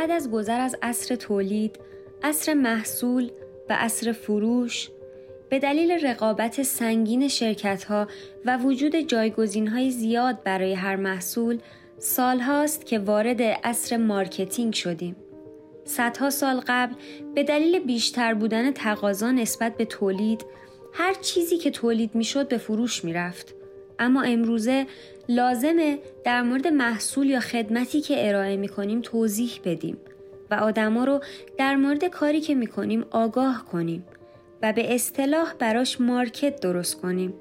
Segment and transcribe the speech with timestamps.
[0.00, 1.78] بعد از گذر از عصر تولید،
[2.22, 3.30] عصر محصول
[3.68, 4.90] و عصر فروش
[5.48, 8.08] به دلیل رقابت سنگین شرکت ها
[8.44, 11.58] و وجود جایگزین های زیاد برای هر محصول
[11.98, 15.16] سال هاست که وارد عصر marketing شدیم.
[15.84, 16.94] صدها سال قبل
[17.34, 20.44] به دلیل بیشتر بودن تقاضا نسبت به تولید
[20.92, 23.54] هر چیزی که تولید می‌شد به فروش می‌رفت.
[23.98, 24.86] اما امروزه
[25.30, 29.96] لازمه در مورد محصول یا خدمتی که ارائه می کنیم توضیح بدیم
[30.50, 31.20] و آدما رو
[31.58, 34.04] در مورد کاری که می کنیم آگاه کنیم
[34.62, 37.34] و به اصطلاح براش مارکت درست کنیم.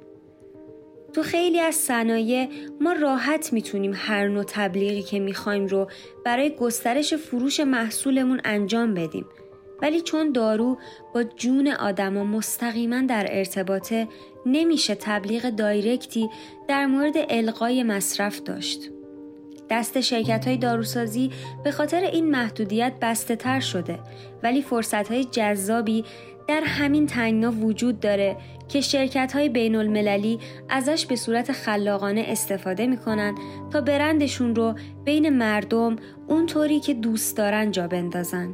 [1.13, 2.49] تو خیلی از صنایع
[2.81, 5.87] ما راحت می‌تونیم هر نوع تبلیغی که می‌خوایم رو
[6.25, 9.25] برای گسترش فروش محصولمون انجام بدیم
[9.81, 10.77] ولی چون دارو
[11.13, 14.07] با جون آدما مستقیما در ارتباطه
[14.45, 16.29] نمیشه تبلیغ دایرکتی
[16.67, 18.91] در مورد القای مصرف داشت.
[19.69, 21.31] دست شرکت های داروسازی
[21.63, 23.99] به خاطر این محدودیت بسته تر شده
[24.43, 26.05] ولی فرصت های جذابی
[26.47, 32.87] در همین تنگنا وجود داره که شرکت های بین المللی ازش به صورت خلاقانه استفاده
[32.87, 33.35] می‌کنن
[33.71, 35.95] تا برندشون رو بین مردم
[36.27, 38.53] اونطوری که دوست دارن جا بندازن.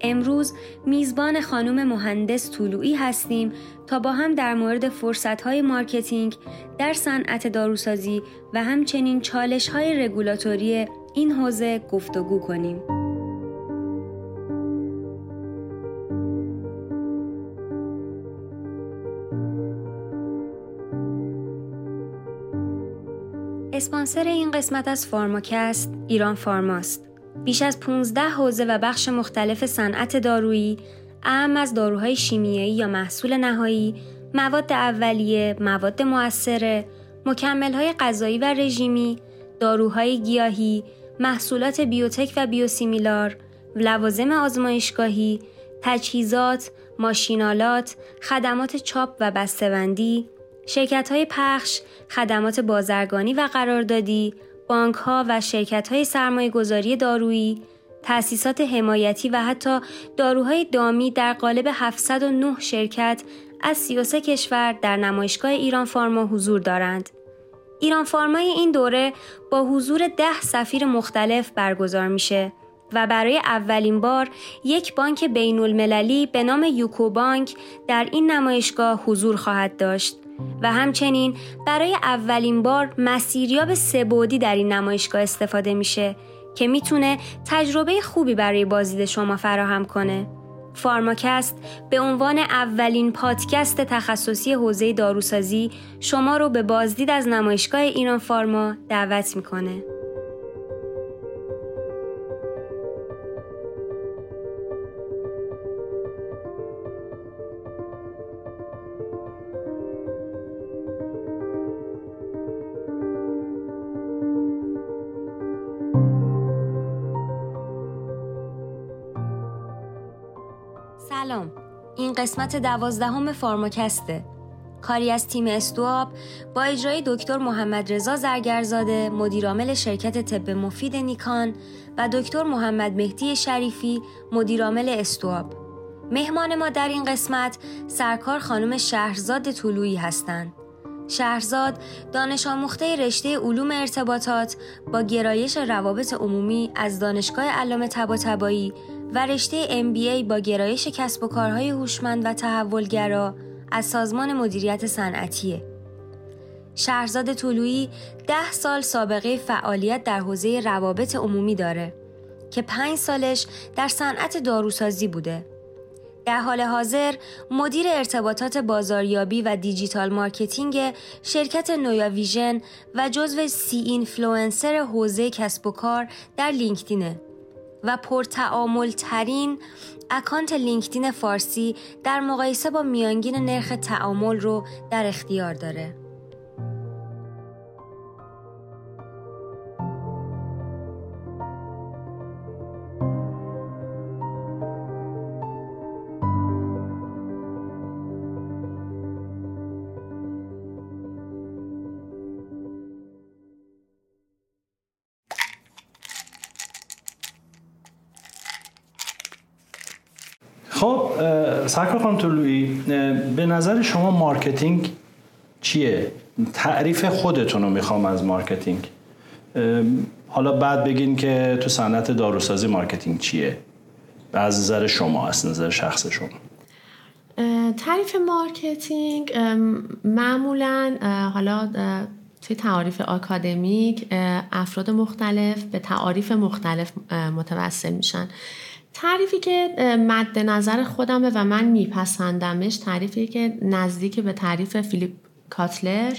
[0.00, 0.54] امروز
[0.86, 3.52] میزبان خانم مهندس طلوعی هستیم
[3.86, 6.36] تا با هم در مورد فرصت‌های marketing
[6.78, 8.22] در صنعت داروسازی
[8.54, 12.82] و همچنین چالش‌های رگولاتوری این حوزه گفتگو کنیم.
[23.72, 27.09] اسپانسر این قسمت از فارماکست ایران فارماست.
[27.44, 30.78] بیش از 15 حوزه و بخش مختلف صنعت دارویی،
[31.22, 33.94] اهم از داروهای شیمیایی یا محصول نهایی،
[34.34, 36.88] مواد اولیه، مواد مؤثره،
[37.26, 39.18] مکملهای غذایی و رژیمی،
[39.60, 40.84] داروهای گیاهی،
[41.20, 43.36] محصولات بیوتک و بیوسیمیلار،
[43.76, 45.40] لوازم آزمایشگاهی،
[45.82, 50.28] تجهیزات، ماشینالات، خدمات چاپ و بسته‌بندی،
[50.66, 54.34] شرکت های پخش، خدمات بازرگانی و قراردادی،
[54.70, 57.62] بانک ها و شرکت های سرمایه گذاری دارویی،
[58.02, 59.80] تأسیسات حمایتی و حتی
[60.16, 63.22] داروهای دامی در قالب 709 شرکت
[63.60, 67.10] از 33 کشور در نمایشگاه ایران فارما حضور دارند.
[67.80, 69.12] ایران فارمای این دوره
[69.50, 72.52] با حضور ده سفیر مختلف برگزار میشه
[72.92, 74.28] و برای اولین بار
[74.64, 77.54] یک بانک بین المللی به نام یوکو بانک
[77.88, 80.19] در این نمایشگاه حضور خواهد داشت
[80.62, 81.34] و همچنین
[81.66, 86.16] برای اولین بار مسیریاب سبودی در این نمایشگاه استفاده میشه
[86.54, 87.18] که می‌تونه
[87.50, 90.26] تجربه خوبی برای بازدید شما فراهم کنه.
[90.74, 91.56] فارماکست
[91.90, 98.74] به عنوان اولین پادکست تخصصی حوزه داروسازی شما رو به بازدید از نمایشگاه ایران فارما
[98.88, 99.84] دعوت می‌کنه.
[122.00, 124.24] این قسمت دوازدهم فارماکسته.
[124.82, 126.08] کاری از تیم استواب
[126.54, 131.54] با اجرای دکتر محمد رضا زرگرزاده مدیرعامل شرکت طب مفید نیکان
[131.98, 134.02] و دکتر محمد مهدی شریفی
[134.32, 135.54] مدیرعامل استواب.
[136.10, 140.52] مهمان ما در این قسمت سرکار خانم شهرزاد طلویی هستند
[141.08, 141.78] شهرزاد
[142.12, 144.56] دانش آموخته رشته علوم ارتباطات
[144.92, 148.72] با گرایش روابط عمومی از دانشگاه علامه طباطبایی
[149.14, 153.34] و رشته MBA با گرایش کسب و کارهای هوشمند و تحولگرا
[153.72, 155.62] از سازمان مدیریت صنعتیه.
[156.74, 157.88] شهرزاد طلوعی
[158.26, 161.94] ده سال سابقه فعالیت در حوزه روابط عمومی داره
[162.50, 163.46] که پنج سالش
[163.76, 165.46] در صنعت داروسازی بوده.
[166.26, 167.14] در حال حاضر
[167.50, 172.60] مدیر ارتباطات بازاریابی و digital marketing شرکت نویا ویژن
[172.94, 176.06] و جزو سی اینفلوئنسر حوزه کسب و کار
[176.36, 177.20] در لینکدینه.
[177.84, 179.58] و پرتعامل ترین
[180.10, 185.99] اکانت لینکدین فارسی در مقایسه با میانگین نرخ تعامل رو در اختیار داره.
[211.70, 212.66] سرکار خانم طلوعی
[213.36, 214.90] به نظر شما marketing
[215.60, 216.12] چیه؟
[216.52, 218.88] تعریف خودتون رو می‌خوام از marketing.
[220.28, 223.58] حالا بعد بگین که تو صنعت داروسازی marketing چیه؟
[224.32, 226.28] از نظر شما از نظر شخص شما.
[227.72, 229.32] تعریف marketing
[230.04, 230.96] معمولا
[231.34, 231.68] حالا
[232.42, 234.06] توی تعاریف آکادمیک
[234.52, 236.92] افراد مختلف به تعاریف مختلف
[237.36, 238.28] متوسل میشن.
[238.94, 239.74] تعریفی که
[240.08, 245.12] مد نظر خودمه و من میپسندمش تعریفی که نزدیک به تعریف فیلیپ
[245.50, 246.16] کاتلر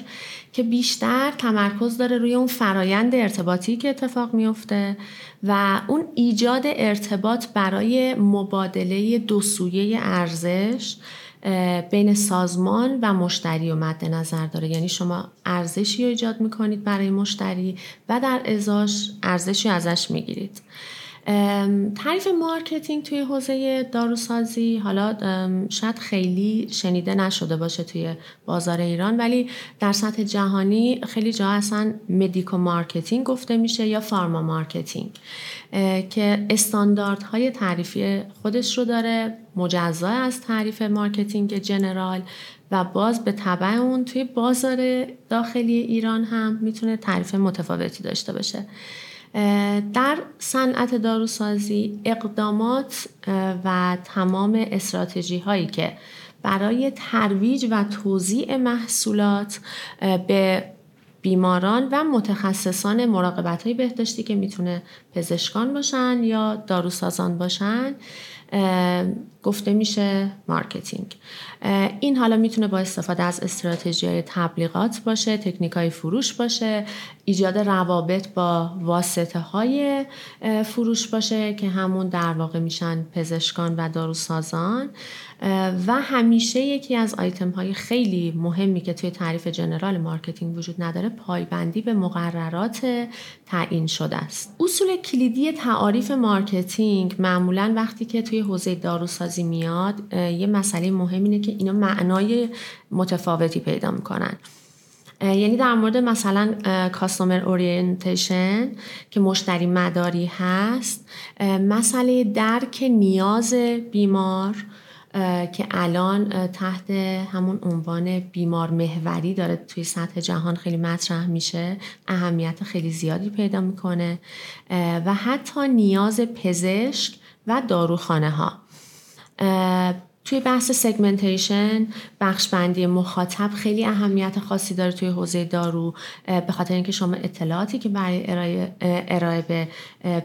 [0.53, 4.97] که بیشتر تمرکز داره روی اون فرایند ارتباطی که اتفاق میفته
[5.43, 10.95] و اون ایجاد ارتباط برای مبادله دو سویه ارزش
[11.91, 14.67] بین سازمان و مشتری و مد نظر داره.
[14.67, 17.77] یعنی شما ارزشی رو ایجاد می‌کنید برای مشتری
[18.09, 20.61] و در ازاش ارزشی ازش می‌گیرید.
[21.95, 25.17] تعریف marketing توی حوزه داروسازی حالا
[25.69, 28.15] شاید خیلی شنیده نشده باشه توی
[28.45, 34.41] بازار ایران ولی در سطح جهانی خیلی جا اصلا medico marketing گفته میشه یا pharma
[34.41, 35.11] marketing
[36.09, 42.21] که استانداردهای تعریفی خودش رو داره مجزا از تعریف marketing general
[42.71, 48.65] و باز به طبع اون توی بازار داخلی ایران هم می‌تونه تعریف متفاوتی داشته باشه.
[49.93, 53.07] در صنعت داروسازی اقدامات
[53.63, 55.97] و تمام استراتژی هایی که
[56.43, 59.59] برای ترویج و توزیع محصولات
[60.27, 60.63] به
[61.21, 64.83] بیماران و متخصصان مراقبت های بهداشتی که می‌تونه
[65.13, 67.95] پزشکان باشن یا داروسازان باشن
[69.43, 71.15] گفته میشه marketing.
[71.99, 76.85] این حالا می‌تونه با استفاده از استراتژی های تبلیغات باشه تکنیک های فروش باشه
[77.25, 80.05] ایجاد روابط با واسطه های
[80.65, 84.89] فروش باشه که همون در واقع میشن پزشکان و داروسازان.
[85.87, 91.09] و همیشه یکی از آیتم های خیلی مهمی که توی تعریف general marketing وجود نداره
[91.09, 93.07] پایبندی به مقررات
[93.45, 94.55] تعیین شده است.
[94.59, 101.39] اصول کلیدی تعاریف marketing معمولا وقتی که توی حوزه داروسازی میاد یه مسئله مهم اینه
[101.39, 102.49] که اینا معنای
[102.91, 104.33] متفاوتی پیدا می‌کنن.
[105.21, 106.55] یعنی در مورد مثلا
[106.91, 108.71] کاستومر اورینتیشن
[109.11, 111.09] که مشتری مداری هست
[111.61, 113.53] مسئله درک نیاز
[113.91, 114.55] بیمار
[115.53, 116.89] که الان تحت
[117.31, 121.77] همون عنوان بیمار محوری داره توی سطح جهان خیلی مطرح میشه.
[122.07, 124.19] اهمیت خیلی زیادی پیدا می‌کنه.
[125.05, 127.13] و حتی نیاز پزشک
[127.47, 128.53] و داروخانه ها
[130.25, 131.87] توی بحث segmentation
[132.21, 135.93] بخش بندی مخاطب خیلی اهمیت خاصی داره توی حوزه دارو
[136.25, 139.67] به خاطر اینکه شما اطلاعاتی که برای ارائه, ارائه به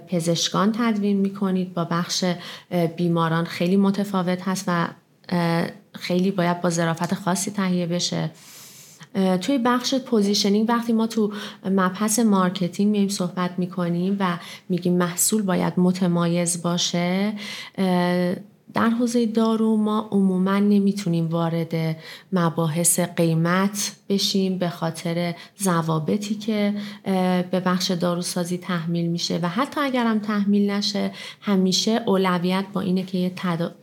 [0.08, 2.24] پزشکان تدوین می‌کنید با بخش
[2.96, 4.88] بیماران خیلی متفاوت هست و
[5.92, 8.30] خیلی باید با ظرافت خاصی تهیه بشه.
[9.40, 11.32] توی بخش positioning وقتی ما تو
[11.64, 17.32] مبحث marketing میایم صحبت می‌کنیم و میگیم محصول باید متمایز باشه
[18.76, 21.96] در حوزه دارو ما عموما نمی‌تونیم وارد
[22.32, 26.74] مباحث قیمت بشیم به خاطر ضوابطی که
[27.50, 33.18] به بخش داروسازی تحمیل میشه و حتی اگرم تحمیل نشه همیشه اولویت با اینه که
[33.18, 33.32] یه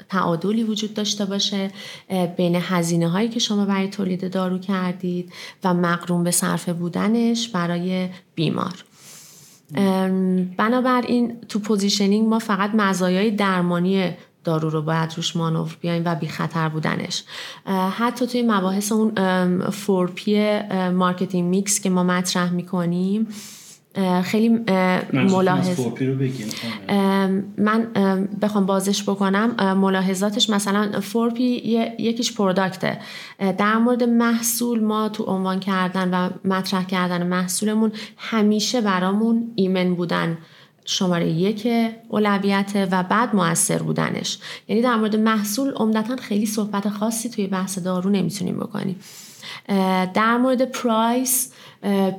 [0.09, 1.71] تعادلی وجود داشته باشه
[2.37, 8.09] بین هزینه هایی که شما برای تولید دارو کردید و مقروم به صرفه بودنش برای
[8.35, 8.85] بیمار.
[10.57, 14.13] بنابراین تو positioning ما فقط مزایای درمانی
[14.43, 17.23] دارو رو باید روش مانور بیایم و بی خطر بودنش
[17.97, 19.11] حتی توی مباحث اون
[19.69, 20.59] four P
[20.93, 23.27] marketing mix که ما مطرح می‌کنیم
[24.23, 24.49] خیلی
[25.13, 25.79] ملاحظ
[27.57, 27.87] من
[28.41, 29.75] بخوام بازش بکنم.
[29.77, 31.43] ملاحظاتش مثلا four P
[31.99, 32.99] یکیش product ه.
[33.57, 40.37] در مورد محصول ما تو عنوان کردن و مطرح کردن محصولمون همیشه برامون ایمن بودن.
[40.85, 41.67] شماره یک
[42.09, 44.37] اولویت و بعد موثر بودنش.
[44.67, 48.99] یعنی در مورد محصول عمدتا خیلی صحبت خاصی توی بحث دارو نمی‌تونیم بکنیم.
[50.13, 51.53] در مورد پرایس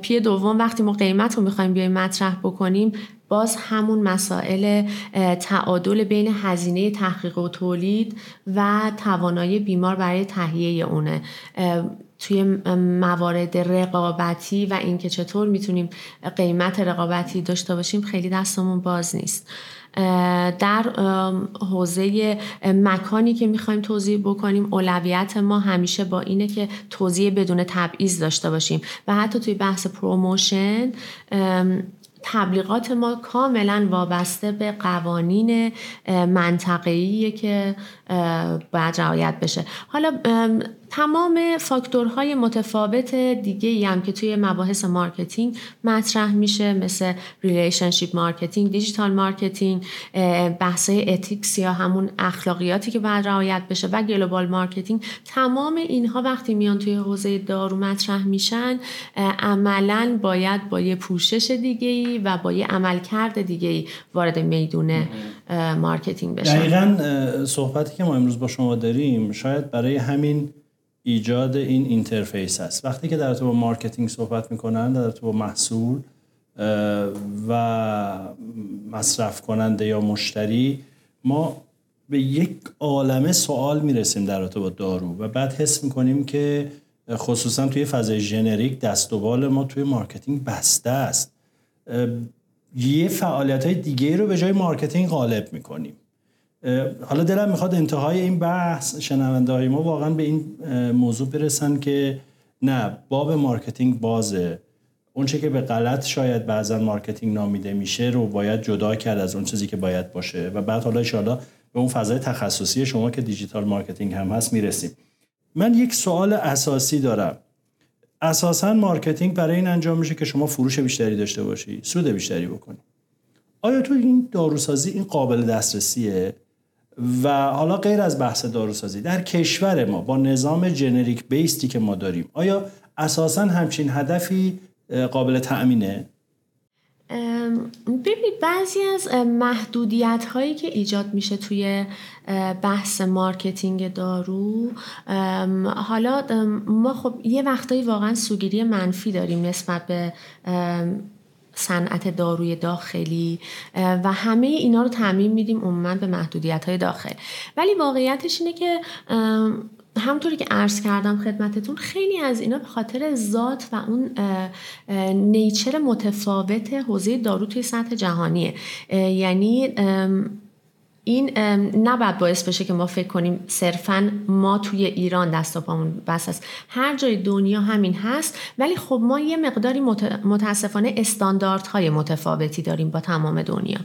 [0.01, 2.91] پی دوم وقتی ما قیمت رو می‌خوایم بیایم مطرح بکنیم
[3.27, 4.87] باز همون مسائل
[5.39, 8.17] تعادل بین هزینه تحقیق و تولید
[8.55, 11.21] و توانایی بیمار برای تهیه اونه.
[12.27, 12.43] توی
[12.75, 15.89] موارد رقابتی و اینکه چطور می‌تونیم
[16.35, 19.49] قیمت رقابتی داشته باشیم خیلی دستمون باز نیست.
[20.59, 20.85] در
[21.71, 28.21] حوزه مکانی که می‌خوایم توزیع بکنیم اولویت ما همیشه با اینه که توزیع بدون تبعیض
[28.21, 28.81] داشته باشیم.
[29.07, 30.91] و حتی توی بحث promotion
[32.27, 35.71] تبلیغات ما کاملا وابسته به قوانین
[36.07, 37.75] منطقه‌ایه که
[38.71, 39.65] باید رعایت بشه.
[39.87, 40.11] حالا
[40.95, 48.71] تمام فاکتورهای متفاوت دیگه ای هم که توی مباحث marketing مطرح میشه مثل relationship marketing
[48.71, 49.85] digital marketing
[50.59, 56.53] بحثای ethics یا همون اخلاقیاتی که باید رعایت بشه و global marketing تمام اینها وقتی
[56.53, 58.79] میان توی حوزه دارو مطرح میشن
[59.39, 65.07] عملا باید با یه پوشش دیگه ای و با یه عملکرد دیگه ای وارد میدون
[65.77, 66.59] marketing بشن.
[66.59, 70.49] دقیقا صحبتی که ما امروز با شما داریم شاید برای همین
[71.07, 72.85] ایجاد این interface است.
[72.85, 75.99] وقتی که در تو با marketing صحبت می‌کنن در تو با محصول
[77.47, 78.19] و
[78.91, 80.79] مصرف کننده یا مشتری
[81.23, 81.61] ما
[82.09, 86.71] به یک عالمه سوال می‌رسیم در رابطه با دارو و بعد حس می‌کنیم که
[87.11, 91.31] خصوصا توی فضای ژنریک دست و بال ما توی marketing بسته است.
[92.77, 95.93] یه فعالیت های دیگه رو به جای marketing قالب می‌کنیم.
[97.01, 100.45] حالا دلم می‌خواد انتهای این بحث شنونده های ما واقعا به این
[100.91, 102.19] موضوع برسن که
[102.61, 104.59] نه باب marketing بازه.
[105.13, 109.43] اون که به غلط شاید بعضا marketing نامیده میشه رو باید جدا کرد از اون
[109.43, 110.51] چیزی که باید باشه.
[110.53, 111.25] و بعد حالا ان
[111.73, 114.91] به اون فضای تخصصی شما که digital marketing هم هست می‌رسیم.
[115.55, 117.37] من یک سوال اساسی دارم.
[118.21, 122.77] اساسا marketing برای این انجام میشه که شما فروش بیشتری داشته باشی سود بیشتری بکنی.
[123.61, 126.35] آیا تو این داروسازی این قابل دسترسیه؟
[127.23, 131.79] و حالا غیر از بحث داروسازی در کشور ما با نظام generic based ی که
[131.79, 132.65] ما داریم آیا
[132.97, 134.59] اساسا همچین هدفی
[135.11, 136.09] قابل تأمینه؟
[137.87, 141.85] ببینید بعضی از محدودیت هایی که ایجاد میشه توی
[142.61, 144.71] بحث marketing دارو
[145.65, 146.23] حالا
[146.67, 150.13] ما خب یه وقتایی واقعا سوگیری منفی داریم نسبت به
[151.55, 153.39] صنعت داروی داخلی
[153.75, 157.13] و همه اینا رو تعمین میدیم عموما به محدودیت های داخل.
[157.57, 158.81] ولی واقعیتش اینه که
[159.99, 164.11] همونطوری که عرض کردم خدمتتون خیلی از اینا به خاطر ذات و اون
[165.13, 168.53] نیچر متفاوت حوزه دارو توی سطح جهانیه.
[168.91, 169.73] یعنی
[171.07, 171.37] این
[171.87, 176.29] نباید باعث بشه که ما فکر کنیم صرفا ما توی ایران دست و پامون بسته
[176.29, 176.45] است.
[176.69, 179.79] هر جای دنیا همین هست ولی خب ما یه مقداری
[180.23, 183.79] متاسفانه استانداردهای متفاوتی داریم با تمام دنیا.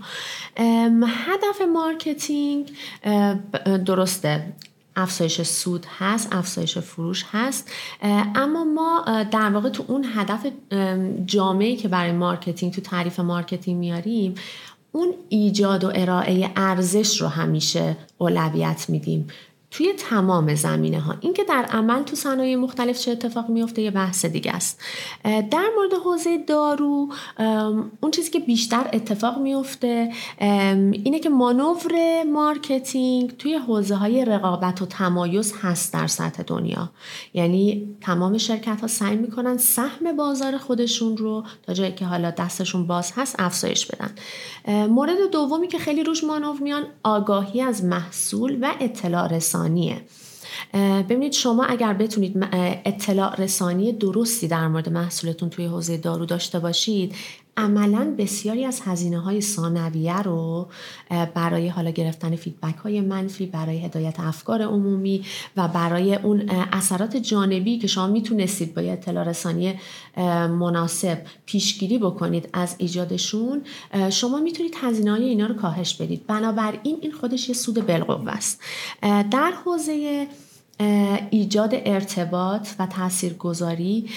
[1.27, 2.73] هدف marketing
[3.87, 4.53] درسته
[4.97, 7.71] افزایش سود هست افزایش فروش هست
[8.35, 10.47] اما ما در واقع تو اون هدف
[11.27, 14.35] جامعی که برای marketing تو تعریف marketing میاریم
[14.93, 19.29] اون ایجاد و ارائه ارزش رو همیشه اولویت میدیم.
[19.71, 24.25] توی تمام زمینه ها اینکه در عمل تو صنایع مختلف چه اتفاق میفته یه بحث
[24.25, 24.81] دیگه است.
[25.25, 27.09] در مورد حوزه دارو
[28.01, 30.13] اون چیزی که بیشتر اتفاق میفته
[30.93, 36.91] اینه که مانور marketing توی حوزه های رقابت و تمایز هست در سطح دنیا.
[37.35, 42.87] یعنی تمام شرکت ها سعی می‌کنن سهم بازار خودشون رو تا جایی که حالا دستشون
[42.87, 44.15] باز هست افزایش بدن.
[44.87, 49.29] مورد دومی که خیلی روش مانور میان آگاهی از محصول و اطلاع
[49.61, 50.03] رسانیه.
[51.09, 52.49] ببینید شما اگر بتونید
[52.85, 57.15] اطلاع رسانی درستی در مورد محصولتون توی حوزه دارو داشته باشید
[57.57, 60.69] عملا بسیاری از هزینه های ثانویه رو
[61.35, 65.25] برای حالا گرفتن فیدبک های منفی برای هدایت افکار عمومی
[65.57, 69.75] و برای اون اثرات جانبی که شما می‌تونستید با اطلاع رسانی
[70.49, 73.63] مناسب پیشگیری بکنید از ایجادشون
[74.11, 76.27] شما می‌تونید هزینه های اینا رو کاهش بدید.
[76.27, 78.63] بنابراین این خودش یه سود بالقوه است.
[79.31, 80.27] در حوزه
[81.31, 84.11] ایجاد ارتباط و تاثیرگذاری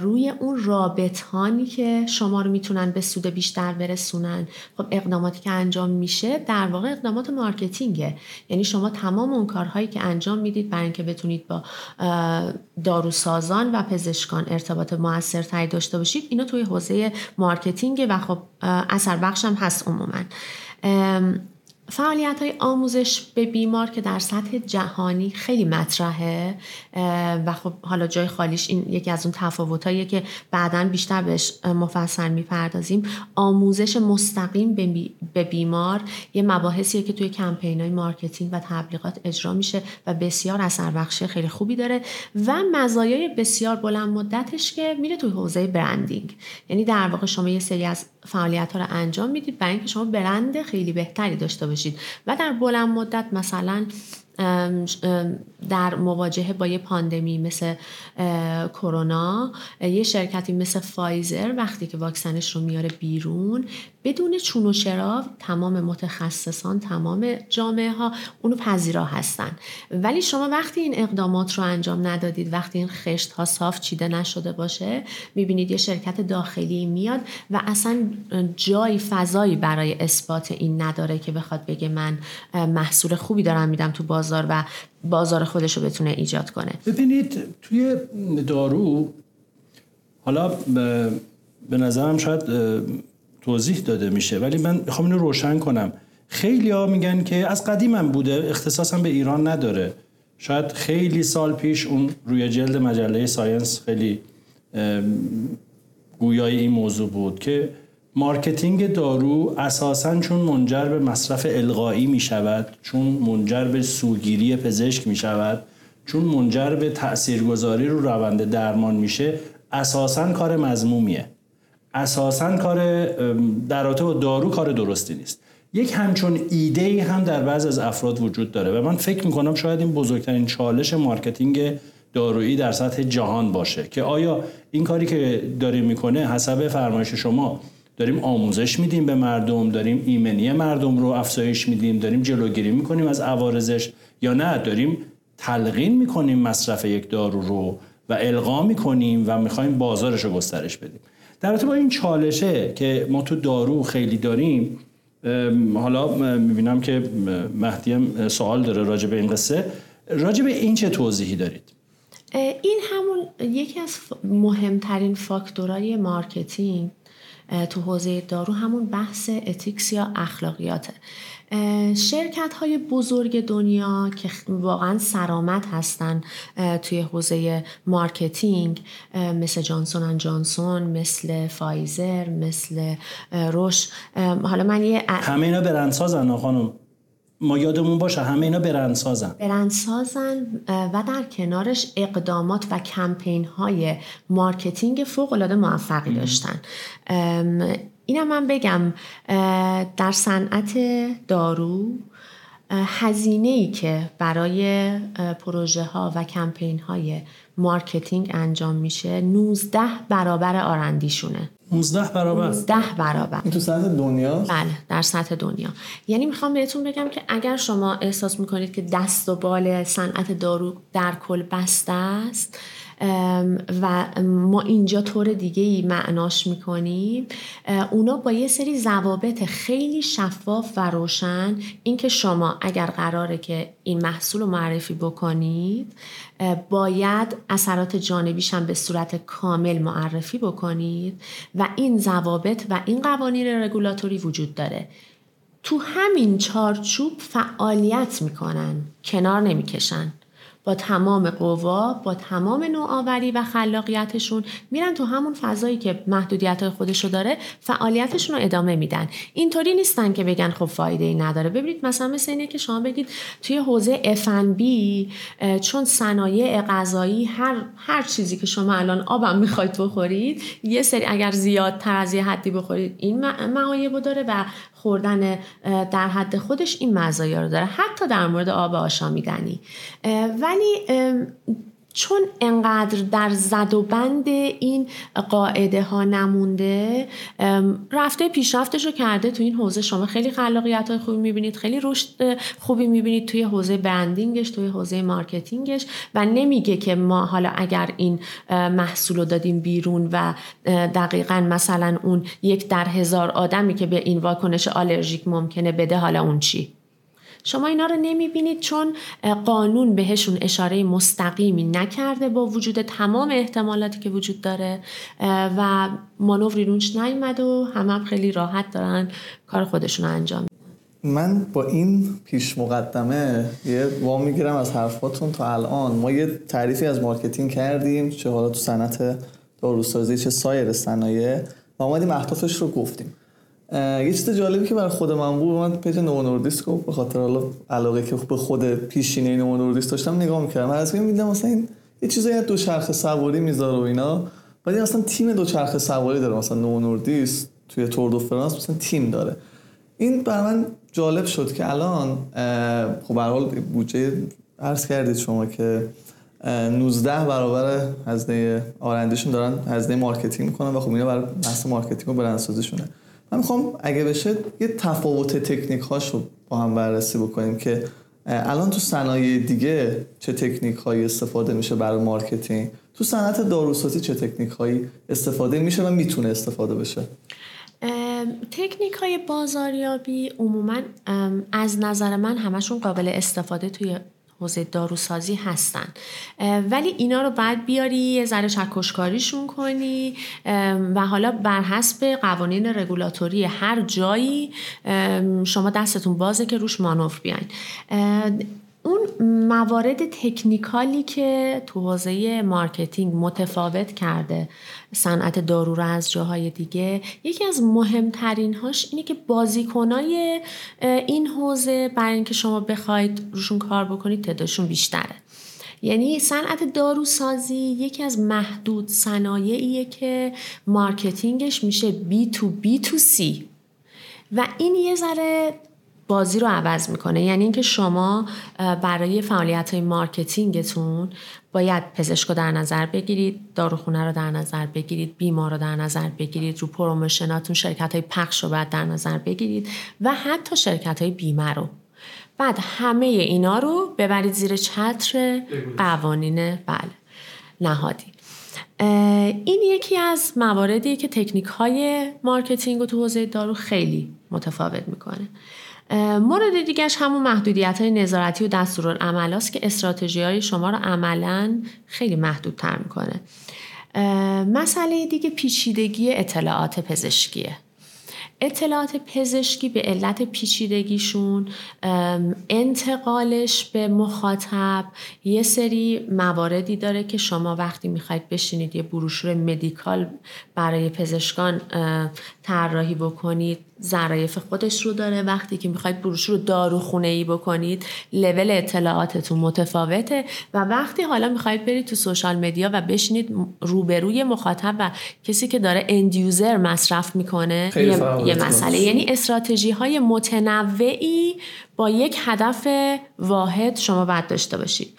[0.00, 4.48] روی اون رابطانی که شما رو می‌تونن به سود بیشتر برسونن.
[4.76, 8.16] خب اقداماتی که انجام میشه در واقع اقدامات مارکتینگه.
[8.48, 11.62] یعنی شما تمام اون کارهایی که انجام می‌دید برای اینکه بتونید با
[12.84, 19.44] داروسازان و پزشکان ارتباط موثرتری داشته باشید اینو توی حوزه مارکتینگه و خب اثر بخش
[19.44, 20.24] هم هست عموما.
[21.90, 26.54] فعالیت های آموزش به بیمار که در سطح جهانی خیلی مطرحه
[27.46, 32.28] و خب حالا جای خالیش این یکی از اون تفاوتاییه که بعدا بیشتر بهش مفصل
[32.28, 33.02] می‌پردازیم.
[33.34, 34.74] آموزش مستقیم
[35.32, 36.00] به بیمار
[36.34, 41.26] یه مباحثیه که توی کمپین های مارکتینگ و تبلیغات اجرا میشه و بسیار اثر بخشی
[41.26, 42.00] خیلی خوبی داره
[42.46, 46.36] و مزایای بسیار بلند مدتش که میره توی حوزه برندینگ.
[46.68, 50.04] یعنی در واقع شما یه سری از فعالیت ها رو انجام می‌دید برای اینکه شما
[50.04, 51.98] برند خیلی بهتری داشته باشید.
[52.26, 53.86] و در بلند مدت مثلا
[55.68, 57.74] در مواجهه با یه پاندمی مثل
[58.72, 63.64] کرونا یه شرکتی مثل فایزر وقتی که واکسنش رو میاره بیرون
[64.04, 69.50] بدون چون و چرا تمام متخصصان تمام جامعه ها اونو پذیرا هستن.
[69.90, 74.52] ولی شما وقتی این اقدامات رو انجام ندادید وقتی این خشت ها صاف چیده نشده
[74.52, 77.20] باشه می‌بینید یه شرکت داخلی میاد
[77.50, 78.10] و اصلا
[78.56, 82.18] جای فضایی برای اثبات این نداره که بخواد بگه من
[82.54, 84.64] محصول خوبی دارم میدم تو بازار و
[85.04, 86.72] بازار خودش رو بتونه ایجاد کنه.
[86.86, 87.96] ببینید توی
[88.46, 89.12] دارو
[90.24, 90.48] حالا
[91.70, 92.42] به نظرم شاید
[93.40, 95.92] توضیح داده میشه ولی من می‌خوام اینو روشن کنم.
[96.28, 99.92] خیلی ها میگن که از قدیمم بوده اختصاصم به ایران نداره.
[100.38, 104.20] شاید خیلی سال پیش اون روی جلد مجله ساینس خیلی
[106.18, 107.68] گویای این موضوع بود که
[108.16, 115.08] مارکتینگ دارو اساسا چون منجر به مصرف القایی می شود چون منجر به سوگیری پزشک
[115.08, 115.62] می شود
[116.06, 119.34] چون منجر به تاثیرگذاری رو روند درمان میشه
[119.72, 121.26] اساسا کار مذمومیه
[121.94, 123.06] اساسا کار
[123.68, 125.40] در باب دارو کار درستی نیست.
[125.72, 129.54] یک همچون ایده ای هم در بعض از افراد وجود داره و من فکر می‌کنم
[129.54, 131.72] شاید این بزرگترین چالش مارکتینگ
[132.12, 137.60] دارویی در سطح جهان باشه که آیا این کاری که داریم می‌کنیم حسب فرمایش شما
[138.00, 143.20] داریم آموزش میدیم به مردم داریم ایمنی مردم رو افزایش میدیم داریم جلوگیری می‌کنیم از
[143.20, 143.92] عوارضش
[144.22, 144.98] یا نه داریم
[145.38, 147.78] تلقین می‌کنیم مصرف یک دارو رو
[148.08, 151.00] و القا می‌کنیم و می‌خوایم بازارش رو گسترش بدیم.
[151.40, 154.78] در باب این چالشه که ما تو دارو خیلی داریم
[155.74, 157.02] حالا می‌بینم که
[157.54, 159.64] مهدی هم سوال داره راجع به این قصه.
[160.10, 161.62] راجع به این چه توضیحی دارید؟
[162.62, 166.90] این همون یکی از مهمترین فاکتورهای مارکتینگ.
[167.70, 170.92] تو حوزه دارو همون بحث ethics یا اخلاقیاته.
[171.94, 176.20] شرکت های بزرگ دنیا که واقعا سرآمد هستن
[176.82, 178.82] توی حوزه مارکتینگ
[179.14, 182.94] مثل جانسون اند جانسون مثل فایزر مثل
[183.32, 183.88] روش
[184.42, 186.72] حالا من یه عالمه اینا برندسازن خانم.
[187.40, 193.96] ما یادمون باشه همه اینا برندسازن برندسازن و در کنارش اقدامات و کمپین های
[194.30, 196.60] مارکتینگ فوق العاده موفقی داشتن.
[198.06, 198.92] اینم من بگم
[199.96, 200.78] در صنعت
[201.28, 201.98] دارو
[202.70, 204.98] هزینه ای که برای
[205.40, 207.22] پروژه ها و کمپین های
[207.56, 212.46] مارکتینگ انجام میشه 19 برابر R&D شونه 19 برابر.
[212.46, 213.40] 19 برابر.
[213.44, 215.68] این تو سطح دنیا؟ بله در سطح دنیا.
[216.06, 220.76] یعنی می‌خوام بهتون بگم که اگر شما احساس می‌کنید که دست و بال صنعت دارو
[220.92, 222.58] در کل بسته است
[223.82, 227.26] و ما اینجا طور دیگه ای معناش می‌کنیم.
[227.90, 231.56] اونا با یه سری ضوابط خیلی شفاف و روشن.
[231.82, 235.92] اینکه شما اگر قراره که این محصول رو معرفی بکنید
[236.70, 241.20] باید اثرات جانبیش هم به صورت کامل معرفی بکنید
[241.54, 244.88] و این ضوابط و این قوانین رگولاتوری وجود داره.
[245.62, 250.12] تو همین چارچوب فعالیت می‌کنن کنار نمی‌کشن.
[250.64, 257.08] با تمام قوا با تمام نوآوری و خلاقیتشون میرن تو همون فضایی که محدودیت خودشو
[257.08, 259.08] داره فعالیتشون رو ادامه میدن.
[259.34, 261.50] اینطوری نیستن که بگن خب فایده ای نداره.
[261.50, 263.08] ببینید مثلا مثل اینه که شما بگید
[263.42, 264.62] توی حوزه F&B
[265.60, 271.30] چون صنایع غذایی هر هر چیزی که شما الان آبم می‌خواید بخورید یه سری اگر
[271.30, 274.44] زیادتر از یه حدی بخورید این معایب داره و
[274.82, 277.64] خوردن در حد خودش این مزایا رو داره.
[277.64, 279.60] حتی در مورد آب آشامیدنی.
[280.40, 280.86] ولی
[281.92, 284.88] چون انقدر در زد و بند این
[285.30, 287.08] قاعده ها نمونده
[287.92, 289.82] رفته پیشرفتش رو کرده تو این حوزه.
[289.82, 295.02] شما خیلی خلاقیت های خوبی می‌بینید خیلی رشد خوبی می‌بینید توی حوزه برندینگش توی حوزه
[295.02, 298.18] مارکتینگش و نمیگه که ما حالا اگر این
[298.50, 300.34] محصول رو دادیم بیرون و
[300.66, 306.22] دقیقا مثلا اون یک در هزار آدمی که به این واکنش آلرژیک ممکنه بده حالا
[306.22, 306.79] اون چی؟
[307.44, 308.92] شما اینا رو نمی‌بینید چون
[309.44, 314.80] قانون بهشون اشاره مستقیمی نکرده با وجود تمام احتمالاتی که وجود داره
[315.58, 315.88] و
[316.20, 319.08] مانوری روش نیومدن و همه هم خیلی راحت دارن
[319.46, 320.46] کار خودشون رو انجام
[321.02, 325.92] من با این پیش مقدمه یه وام می‌گیرم از حرفاتون تا الان.
[325.92, 329.18] ما یه تعریفی از مارکتینگ کردیم چه حالا تو صنعت
[329.62, 331.40] داروسازی چه سایر صنایع.
[331.78, 333.12] و اومدیم اهدافش رو گفتیم.
[333.72, 337.40] یه چیز جالبی که برای خود من بود من پیج نوو نوردیسک رو به خاطر
[337.70, 340.70] علاقه که به خود پیشینه نوو نوردیسک داشتم نگاه می‌کردم.
[340.70, 341.68] از این می‌دیدم مثلا این
[342.02, 344.22] یه چیزایی دو چرخ سواری می‌ذاره و اینا
[344.64, 346.34] بعد اصلا تیم دو چرخ سواری داره.
[346.34, 346.98] مثلا نوو
[347.68, 349.36] توی تور دو فرانس مثلا تیم داره.
[349.98, 352.18] این برا من جالب شد که الان
[353.08, 354.12] خب به حال بودجه
[354.58, 355.86] عرض کردید شما که
[356.44, 362.08] 19 برابر هزینه R&D شون دارن هزینه مارکتینگ می‌کنن و خب اینا برای بحث مارکتینگ
[362.08, 362.84] و برندسازیشونه.
[363.32, 367.84] من می‌خوام اگه بشه یه تفاوت تکنیک هاشو با هم بررسی بکنیم که
[368.26, 374.14] الان تو صنایع دیگه چه تکنیک هایی استفاده میشه برای مارکتینگ؟ تو صنعت داروسازی چه
[374.14, 377.02] تکنیک هایی استفاده میشه و می‌تونه استفاده بشه؟
[378.50, 380.76] تکنیک های بازاریابی عموما
[381.52, 383.96] از نظر من همشون قابل استفاده توی
[384.40, 385.88] حوزه داروسازی هستن.
[386.70, 390.16] ولی اینا رو باید بیاری یه ذره چکش‌کاریشون کنی
[390.94, 394.52] و حالا بر حسب قوانین رگولاتوری هر جایی
[395.44, 397.48] شما دستتون بازه که روش مانور بیاین.
[398.90, 404.48] اون موارد تکنیکالی که تو حوزه مارکتینگ متفاوت کرده
[404.92, 410.40] صنعت دارو رو از جاهای دیگه یکی از مهمترین هاش اینه که بازیکنای
[410.82, 415.14] این حوزه برای اینکه شما بخواید روشون کار بکنید تعدادشون بیشتره.
[415.82, 420.32] یعنی صنعت داروسازی یکی از معدود صنایعیه که
[420.66, 423.48] مارکتینگش میشه بی تو بی تو سی
[424.32, 425.54] و این یه ذره
[426.10, 427.22] بازی رو عوض می‌کنه.
[427.22, 431.10] یعنی اینکه شما برای فعالیت های مارکتینگتون
[431.52, 436.08] باید پزشک رو در نظر بگیرید داروخونه رو در نظر بگیرید بیمار رو در نظر
[436.08, 439.68] بگیرید رو promotion اتون شرکت های پخش رو باید در نظر بگیرید
[440.00, 441.68] و حتی شرکت های بیمه رو.
[442.38, 445.42] باید همه اینا رو ببرید زیر چتر
[445.76, 446.90] قوانین بله
[447.60, 448.12] نهادی.
[449.44, 455.28] این یکی از مواردیه که تکنیک های مارکتینگ و تو حوزه دارو خیلی متفاوت می‌کنه.
[456.20, 461.62] مورد دیگهش همون محدودیت های نظارتی و دستورالعمل است که استراتژی های شما رو عملا
[461.86, 463.20] خیلی محدودتر می‌کنه.
[464.44, 467.56] مسئله دیگه پیچیدگی اطلاعات پزشکیه.
[468.40, 471.48] اطلاعات پزشکی به علت پیچیدگیشون
[472.48, 474.84] انتقالش به مخاطب
[475.24, 480.10] یه سری مواردی داره که شما وقتی می‌خواید بشینید یه بروشور medical
[480.54, 481.60] برای پزشکان
[482.42, 483.58] طراحی بکنید.
[483.82, 485.22] ظرایف خودش رو داره.
[485.22, 491.66] وقتی که می‌خواید بروشور رو داروخونه ای بکنید لول اطلاعاتتون متفاوته و وقتی حالا می‌خواید
[491.66, 494.90] برید تو social media و بشینید روبروی مخاطب و
[495.24, 497.82] کسی که داره end user مصرف می‌کنه یه,
[498.26, 498.78] یه مسئله.
[498.78, 501.36] یعنی استراتژی های متنوعی
[501.76, 502.66] با یک هدف
[503.18, 504.98] واحد شما باید داشته باشید.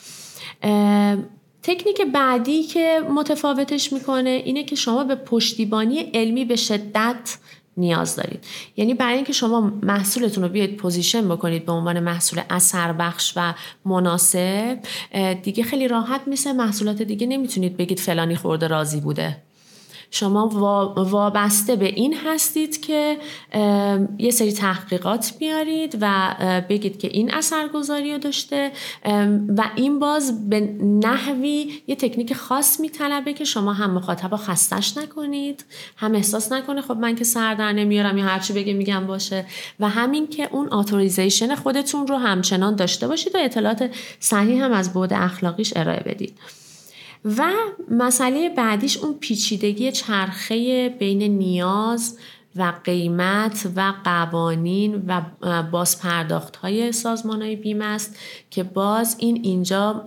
[1.63, 7.37] تکنیک بعدی که متفاوتش می‌کنه اینه که شما به پشتیبانی علمی به شدت
[7.77, 8.45] نیاز دارید.
[8.77, 13.53] یعنی برای اینکه شما محصولتون رو بیاید پوزیشن بکنید به عنوان محصول اثر بخش و
[13.85, 14.79] مناسب
[15.43, 19.37] دیگه خیلی راحت مثل محصولات دیگه نمی‌تونید بگید فلانی خورده راضی بوده.
[20.11, 20.47] شما
[20.95, 23.17] وابسته به این هستید که
[24.17, 26.35] یه سری تحقیقات بیارید و
[26.69, 28.71] بگید که این اثرگذاری رو داشته
[29.57, 35.65] و این باز به نحوی یه تکنیک خاص میطلبه که شما هم مخاطب خستش نکنید
[35.97, 39.45] هم احساس نکنه خب من که سر در نمیارم یا هرچی بگه میگم باشه.
[39.79, 44.93] و همین که اون آتوریزیشن خودتون رو همچنان داشته باشید و اطلاعات صحیح هم از
[44.93, 46.37] بعد اخلاقیش ارائه بدید.
[47.25, 47.51] و
[47.91, 52.17] مسئله بعدیش اون پیچیدگی چرخه بین نیاز
[52.55, 55.21] و قیمت و قوانین و
[55.71, 60.03] بازپرداخت های سازمان های بیمه است که باز این اینجا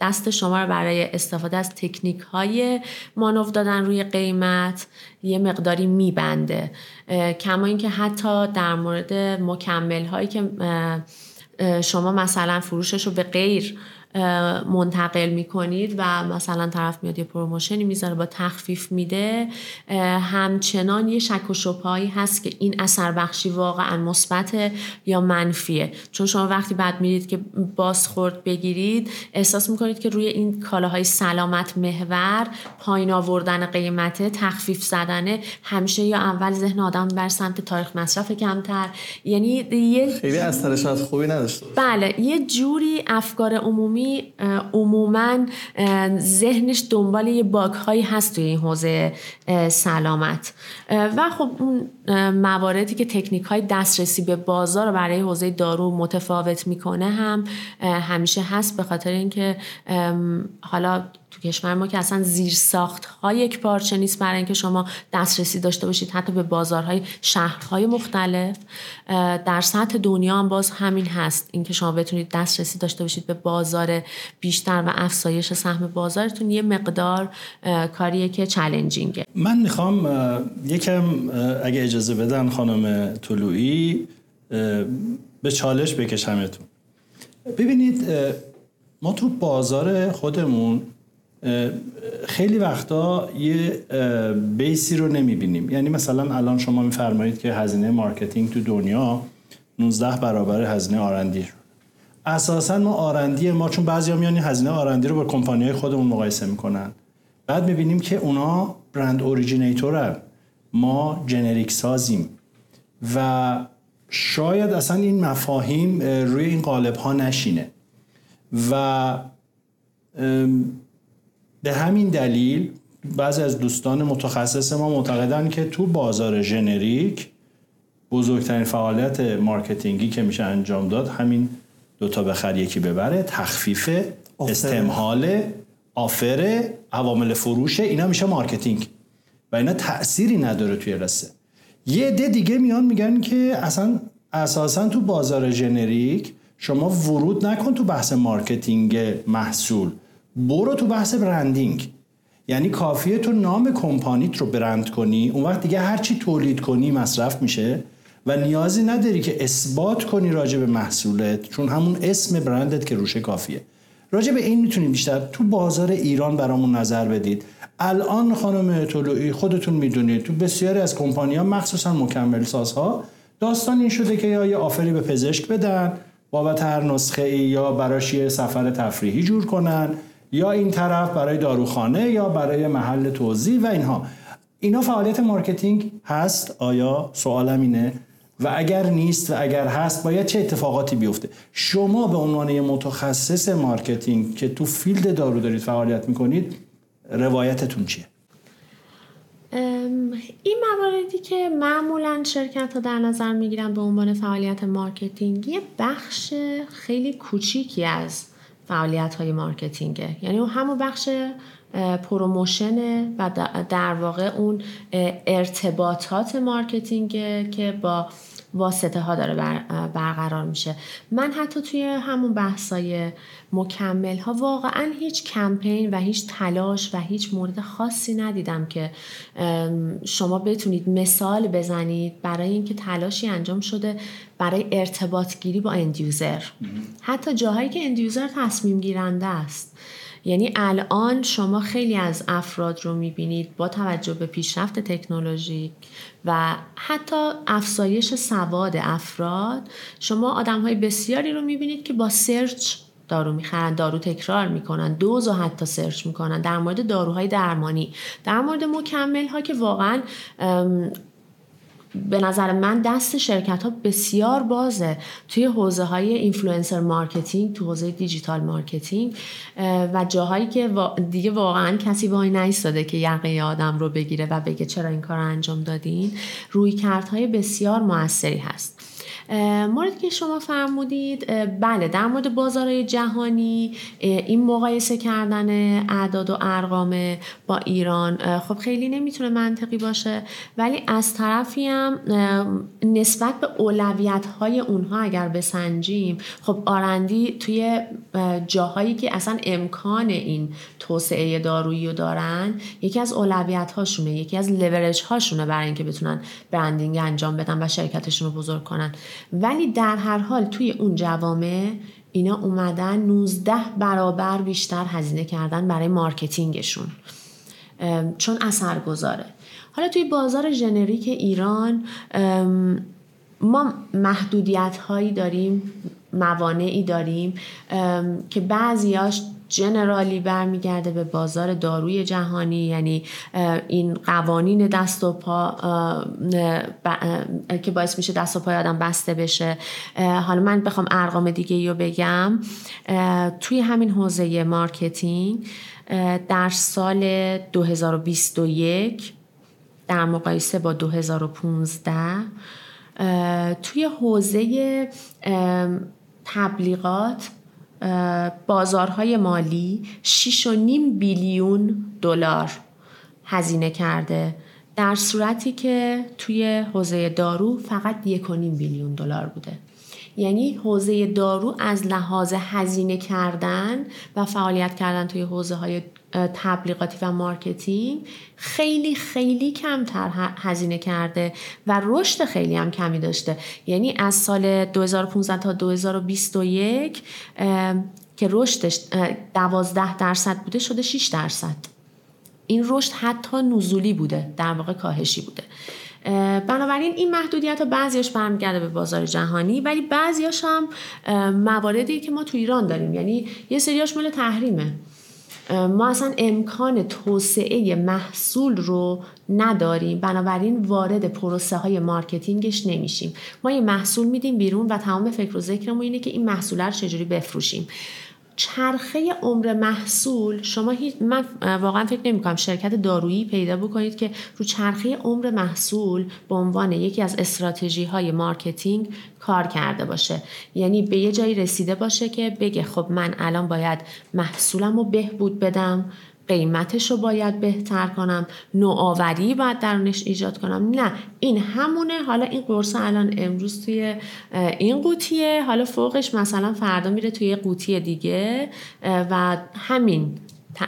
[0.00, 2.80] دست شما رو برای استفاده از تکنیک های
[3.16, 4.86] مانو دادن روی قیمت
[5.22, 6.70] یه مقداری میبنده.
[7.40, 10.50] کما اینکه حتی در مورد مکمل هایی که
[11.80, 13.78] شما مثلا فروشش رو به غیر
[14.72, 19.48] منتقل می‌کنید و مثلا طرف میاد یه پروموشنی می‌ذاره با تخفیف میده.
[20.20, 24.72] همچنان یه شک و شبهایی هست که این اثر بخشی واقعا مثبت
[25.06, 25.92] یا منفیه.
[26.12, 27.40] چون شما وقتی بعد میرید که
[27.76, 32.46] بازخورد بگیرید احساس می‌کنید که روی این کالاهای سلامت محور
[32.78, 38.88] پایین آوردن قیمته تخفیف زدنه همیشه یا اول ذهن آدم بر سمت تاریخ مصرف کمتر.
[39.24, 43.98] یعنی یه خیلی اثرش خوبی نداشته بله یه جوری افکار عمومی
[44.72, 45.46] عموما
[46.18, 49.12] ذهنش دنبال یه باگ هایی هست توی این حوزه
[49.68, 50.52] سلامت.
[50.90, 51.90] و خب اون
[52.30, 57.44] مواردی که تکنیک های دسترسی به بازار برای حوزه دارو متفاوت می‌کنه هم
[57.80, 59.56] همیشه هست به خاطر اینکه
[60.60, 61.02] حالا
[61.42, 65.60] تو کشور ما که اصلا زیر ساخت های یک پارچه نیست برای اینکه شما دسترسی
[65.60, 68.56] داشته باشید حتی به بازارهای شهرهای مختلف.
[69.46, 71.48] در سطح دنیا هم باز همین هست.
[71.52, 74.02] اینکه شما بتونید دسترسی داشته باشید به بازار
[74.40, 77.28] بیشتر و افزایش سهم بازارتون یه مقدار
[77.98, 80.08] کاریه که چالنجینگه من می‌خوام
[80.64, 81.30] یکم
[81.64, 84.08] اگه اجازه بدن خانم طلوعی
[85.42, 86.66] به چالش بکشمتون.
[87.58, 88.04] ببینید
[89.02, 90.82] ما تو بازار خودمون
[92.26, 93.70] خیلی وقتا یه
[94.56, 95.70] base ی رو نمی‌بینیم.
[95.70, 99.22] یعنی مثلا الان شما میفرمایید که هزینه مارکتینگ تو دنیا
[99.78, 101.46] 19 برابر هزینه R&D.
[102.26, 106.46] اساسا ما R&D ما چون بعضی میان هزینه R&D رو با کمپانی های خودمون مقایسه
[106.46, 106.90] می‌کنن.
[107.46, 110.16] بعد می‌بینیم که اونا برند originator ن.
[110.72, 112.28] ما generic سازیم.
[113.14, 113.58] و
[114.08, 117.70] شاید اصلا این مفاهیم روی این قالب ها نشینه.
[118.70, 119.14] و
[121.62, 122.70] به همین دلیل
[123.16, 127.28] بعضی از دوستان متخصص ما معتقدن که تو بازار ژنریک
[128.10, 131.48] بزرگترین فعالیت مارکتینگی که میشه انجام داد همین
[131.98, 133.90] دوتا بخر یکی ببره تخفیف
[134.40, 135.42] استمهال
[135.94, 138.88] offer عوامل فروش اینا میشه مارکتینگ.
[139.52, 141.28] و اینا تأثیری نداره توی رسه
[141.86, 144.00] یه عده دیگه میان میگن که اصلا
[144.32, 149.90] اساسا تو بازار ژنریک شما ورود نکن تو بحث مارکتینگ محصول.
[150.38, 151.92] برو تو بحث branding.
[152.48, 157.42] یعنی کافیه تو نام کمپانیت رو برند کنی اون وقت دیگه هرچی تولید کنی مصرف
[157.42, 157.82] میشه
[158.26, 163.20] و نیازی نداری که اثبات کنی راجع به محصولت چون همون اسم برندت که روشه
[163.20, 163.60] کافیه.
[164.10, 167.44] راجع به این می‌تونیم بیشتر تو بازار ایران برامون نظر بدید.
[167.78, 173.04] الان خانم طلوعی خودتون می‌دونید تو بسیاری از کمپانی ها مخصوصا مکمل سازها
[173.40, 175.92] داستان این شده که یا یه offer ی به پزشک بدن
[176.30, 179.88] بابت هر نسخه ای یا براش یه سفر تفریحی جور کنن.
[180.32, 184.06] یا این طرف برای داروخانه یا برای محل توزیع و اینها.
[184.60, 187.92] اینا فعالیت مارکتینگ هست؟ آیا؟ سوالم اینه.
[188.40, 194.34] و اگر نیست و اگر هست باید چه اتفاقاتی بیفته؟ شما به عنوان متخصص مارکتینگ
[194.34, 196.56] که تو field دارو دارید فعالیت می‌کنید
[197.10, 198.04] روایتتون چیه؟
[200.42, 206.34] این مواردی که معمولا شرکت ها در نظر می‌گیرن به عنوان فعالیت مارکتینگ یه بخش
[206.68, 208.24] خیلی کوچیکی از
[208.68, 210.16] فعالیت های مارکتینگه.
[210.22, 211.08] یعنی اون همون بخش
[212.02, 213.30] promotion ه و
[213.68, 214.62] در واقع اون
[215.26, 218.08] ارتباطات مارکتینگه که با
[218.54, 219.34] واسطه ها داره
[219.94, 220.74] برقرار میشه.
[221.10, 223.12] من حتی توی همون بحثای
[223.52, 228.90] مکمل ها واقعا هیچ کمپین و هیچ تلاش و هیچ مورد خاصی ندیدم که
[230.04, 233.96] شما بتونید مثال بزنید برای اینکه تلاشی انجام شده
[234.38, 236.42] برای ارتباط گیری با end user
[237.00, 239.78] حتی جاهایی که end user تصمیم گیرنده است.
[240.24, 245.72] یعنی الان شما خیلی از افراد رو می‌بینید با توجه به پیشرفت تکنولوژی
[246.24, 249.62] و حتی افزایش سواد افراد.
[250.00, 252.76] شما آدم های بسیاری رو می‌بینید که با search
[253.08, 257.92] دارو می‌خرن دارو تکرار می‌کنن دوز و حتی search می‌کنن در مورد داروهای درمانی.
[258.24, 260.02] در مورد مکمل ها که واقعا
[262.10, 264.98] به نظر من دست شرکت ها بسیار بازه.
[265.28, 269.16] توی حوزه های influencer marketing تو حوزه digital marketing
[269.94, 270.70] و جاهایی که
[271.10, 275.18] دیگه واقعا کسی وای نیستاده که یقه آدم رو بگیره و بگه چرا این کار
[275.18, 276.12] انجام دادین
[276.50, 278.87] رویکردهای بسیار موثری هست.
[279.74, 281.26] مورد که شما فرمودید
[281.60, 285.48] بله در مورد بازارهای جهانی این مقایسه کردن
[285.90, 290.22] اعداد و ارقام با ایران خب خیلی نمی‌تونه منطقی باشه.
[290.58, 292.00] ولی از طرفی هم
[292.82, 297.80] نسبت به اولویت های اونها اگر بسنجیم خب آرندی توی
[298.46, 304.52] جاهایی که اصلا امکان این توسعه دارویی رو دارن یکی از اولویت هاشونه یکی از
[304.52, 308.92] لورج هاشونه برای اینکه بتونن برندینگ انجام بدن و شرکتشون رو بزرگ کنن.
[309.32, 311.70] ولی در هر حال توی اون جوامع
[312.12, 316.86] اینا اومدن 19 برابر بیشتر هزینه کردن برای مارکتینگشون
[318.18, 319.24] چون اثر گذاره
[319.72, 321.84] حالا توی بازار ژنریک ایران
[323.40, 325.72] ما محدودیت هایی داریم
[326.12, 327.34] موانعی داریم
[328.30, 333.04] که بعضیاش generally برمیگرده به بازار داروی جهانی یعنی
[333.68, 335.56] این قوانین دست و پا
[337.62, 339.58] که باعث میشه دست و پای آدم بسته بشه.
[339.96, 342.40] حالا من بخوام ارقام دیگه رو بگم.
[343.40, 345.46] توی همین حوزه مارکتینگ
[346.28, 349.12] در سال 2021
[349.88, 351.92] در مقایسه با 2015
[353.62, 354.88] توی حوزه
[356.24, 357.30] تبلیغات
[358.46, 360.46] بازارهای مالی 6.5
[360.98, 362.50] billion دلار
[363.24, 364.34] هزینه کرده
[364.76, 369.58] در صورتی که توی حوزه دارو فقط 1.5 billion دلار بوده.
[370.16, 373.86] یعنی حوزه دارو از لحاظ هزینه کردن
[374.16, 381.32] و فعالیت کردن توی حوزه های تبلیغاتی و مارکتینگ خیلی خیلی کمتر هزینه کرده
[381.66, 383.36] و رشد خیلی هم کمی داشته.
[383.66, 387.02] یعنی از سال 2015 تا 2021
[388.16, 388.80] که رشدش
[389.34, 391.56] 12 درصد بوده شده 6 درصد.
[392.46, 395.42] این رشد حتی نزولی بوده در واقع کاهشی بوده.
[396.40, 400.68] بنابراین این محدودیت ها بعضیش برمیگرده به بازار جهانی ولی بعضیاش هم
[401.30, 402.94] مواردی که ما تو ایران داریم.
[402.94, 404.72] یعنی یه سریاش مال تحریمه.
[405.50, 410.00] ما اصلا امکان توسعه محصول رو نداریم.
[410.00, 413.14] بنابراین وارد پروسه های مارکتینگش نمیشیم.
[413.44, 416.70] ما یه محصول میدیم بیرون و تمام فکر و ذکرمون اینه که این محصول رو
[416.70, 417.68] چجوری بفروشیم.
[418.38, 421.24] چرخه عمر محصول شما من
[421.60, 426.72] واقعا فکر نمی کنم شرکت دارویی پیدا بکنید که رو چرخه عمر محصول به عنوان
[426.72, 430.22] یکی از استراتژی های مارکتینگ کار کرده باشه.
[430.54, 433.78] یعنی به یه جایی رسیده باشه که بگه خب من الان باید
[434.14, 435.92] محصولم رو بهبود بدم
[436.28, 440.70] قیمتش رو باید بهتر کنم نوآوری باید درونش ایجاد کنم.
[440.70, 442.02] نه این همونه.
[442.02, 443.94] حالا این قرص الان امروز توی
[444.58, 445.44] این قوطیه.
[445.46, 448.50] حالا فوقش مثلا فردا میره توی قوطی دیگه.
[448.82, 450.18] و همین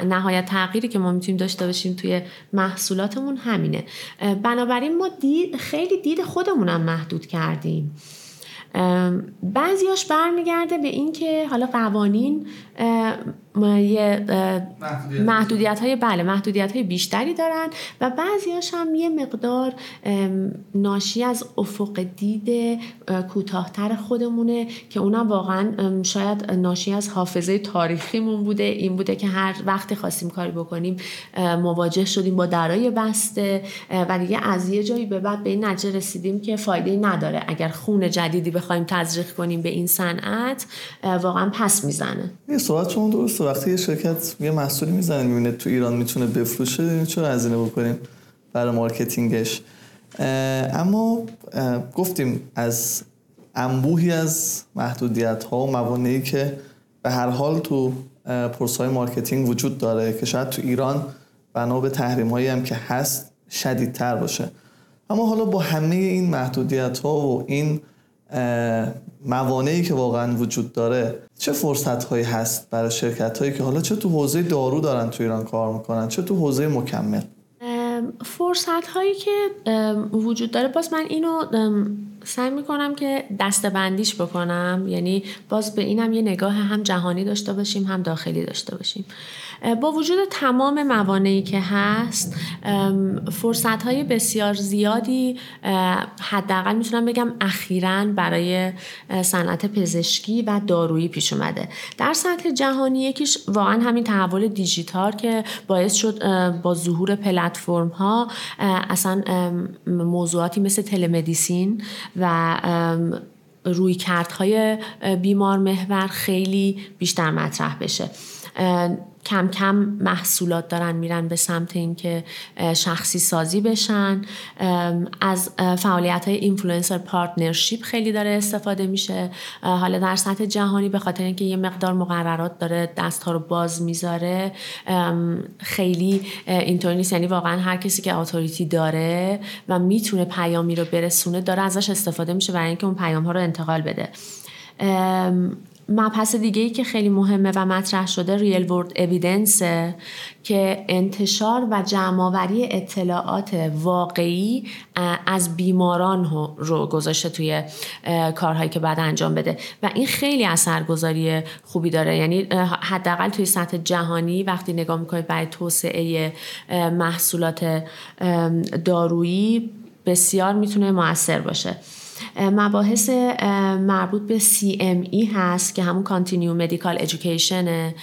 [0.04, 2.20] نهایت تغییری که ما می‌تونیم داشته باشیم توی
[2.52, 3.84] محصولاتمون همینه.
[4.42, 7.96] بنابراین ما دید خیلی دید خودمونم محدود کردیم.
[9.42, 12.46] بعضیاش برمیگرده به اینکه حالا قوانین
[13.56, 14.26] یه
[15.26, 17.66] محدودیت های بله محدودیت های بیشتری دارن
[18.00, 19.72] و بعضیاش هم یه مقدار
[20.74, 22.78] ناشی از افق دید
[23.34, 28.62] کوتاهتر خودمونه که اونم واقعا شاید ناشی از حافظه تاریخیمون بوده.
[28.62, 30.96] این بوده که هر وقتی خواستیم کاری بکنیم
[31.38, 35.96] مواجه شدیم با درای بسته و دیگه از یه جایی به بعد به این نتیجه
[35.96, 37.42] رسیدیم که فایده نداره.
[37.48, 40.66] اگر خون جدیدی بخوایم تزریق کنیم به این صنعت
[41.02, 42.30] واقعا پس می‌زنه.
[42.48, 47.06] یه صحبت شما درست وقتی یه شرکت یه محصولی می‌زنه می‌بینه تو ایران می‌تونه بفروشه
[47.06, 47.98] چرا هزینه بکنیم
[48.52, 49.62] برای مارکتینگش.
[50.72, 51.22] اما
[51.94, 53.02] گفتیم از
[53.54, 56.58] انبوهی از محدودیت ها و موانعی که
[57.02, 57.92] به هر حال تو
[58.58, 61.06] پروسه مارکتینگ وجود داره که شاید تو ایران
[61.52, 64.50] بنا به تحریم هایی هم که هست شدیدتر باشه.
[65.10, 67.80] اما حالا با همه این محدودیت ها و این
[69.26, 73.96] موانعی که واقعا وجود داره چه فرصت هایی هست برای شرکت هایی که حالا چه
[73.96, 77.20] تو حوزه دارو دارن تو ایران کار می‌کنن چه تو حوزه مکمل؟
[78.24, 79.30] فرصت هایی که
[80.12, 81.44] وجود داره باز من اینو
[82.24, 84.84] سعی می‌کنم که دستبندیش بکنم.
[84.88, 89.04] یعنی باز به اینم یه نگاه هم جهانی داشته باشیم هم داخلی داشته باشیم.
[89.80, 92.36] با وجود تمام موانعی که هست
[93.32, 95.36] فرصت های بسیار زیادی
[96.20, 98.72] حداقل می‌تونم بگم اخیرا برای
[99.22, 101.68] صنعت پزشکی و دارویی پیش اومده.
[101.98, 106.22] در سطح جهانی یکیش واقعا همین تحول دیجیتال که باعث شد
[106.62, 108.28] با ظهور پلتفرم ها
[108.58, 109.22] اصلا
[109.86, 111.82] موضوعاتی مثل telemedicine
[112.16, 113.20] و
[113.64, 114.78] رویکردهای
[115.22, 118.10] بیمار محور خیلی بیشتر مطرح بشه.
[119.26, 122.24] کم کم محصولات دارن میرن به سمت اینکه
[122.74, 124.22] شخصی سازی بشن.
[125.20, 129.30] از فعالیت های influencer partnership خیلی داره استفاده میشه.
[129.62, 133.82] حالا در سطح جهانی به خاطر اینکه یه مقدار مقررات داره دست ها رو باز
[133.82, 134.52] می‌ذاره
[135.58, 137.12] خیلی اینطوری نیست.
[137.12, 142.32] یعنی واقعا هر کسی که اتوریتی داره و می‌تونه پیامی رو برسونه داره ازش استفاده
[142.32, 144.08] میشه برای اینکه اون پیام ها رو انتقال بده.
[145.92, 149.62] مبحث دیگه ای که خیلی مهمه و مطرح شده ریل ورد اویدنس
[150.42, 154.64] که انتشار و جمعآوری اطلاعات واقعی
[155.26, 157.62] از بیماران رو گذاشته توی
[158.34, 159.58] کارهایی که بعد انجام بده.
[159.82, 162.16] و این خیلی اثرگذاری خوبی داره.
[162.16, 162.42] یعنی
[162.80, 166.32] حداقل توی سطح جهانی وقتی نگاه می‌کنید برای توسعه
[166.92, 167.84] محصولات
[168.84, 169.70] دارویی
[170.06, 171.76] بسیار می‌تونه موثر باشه.
[172.36, 173.08] مباحث
[173.80, 177.94] مربوط به CME هست که همون continuous medical education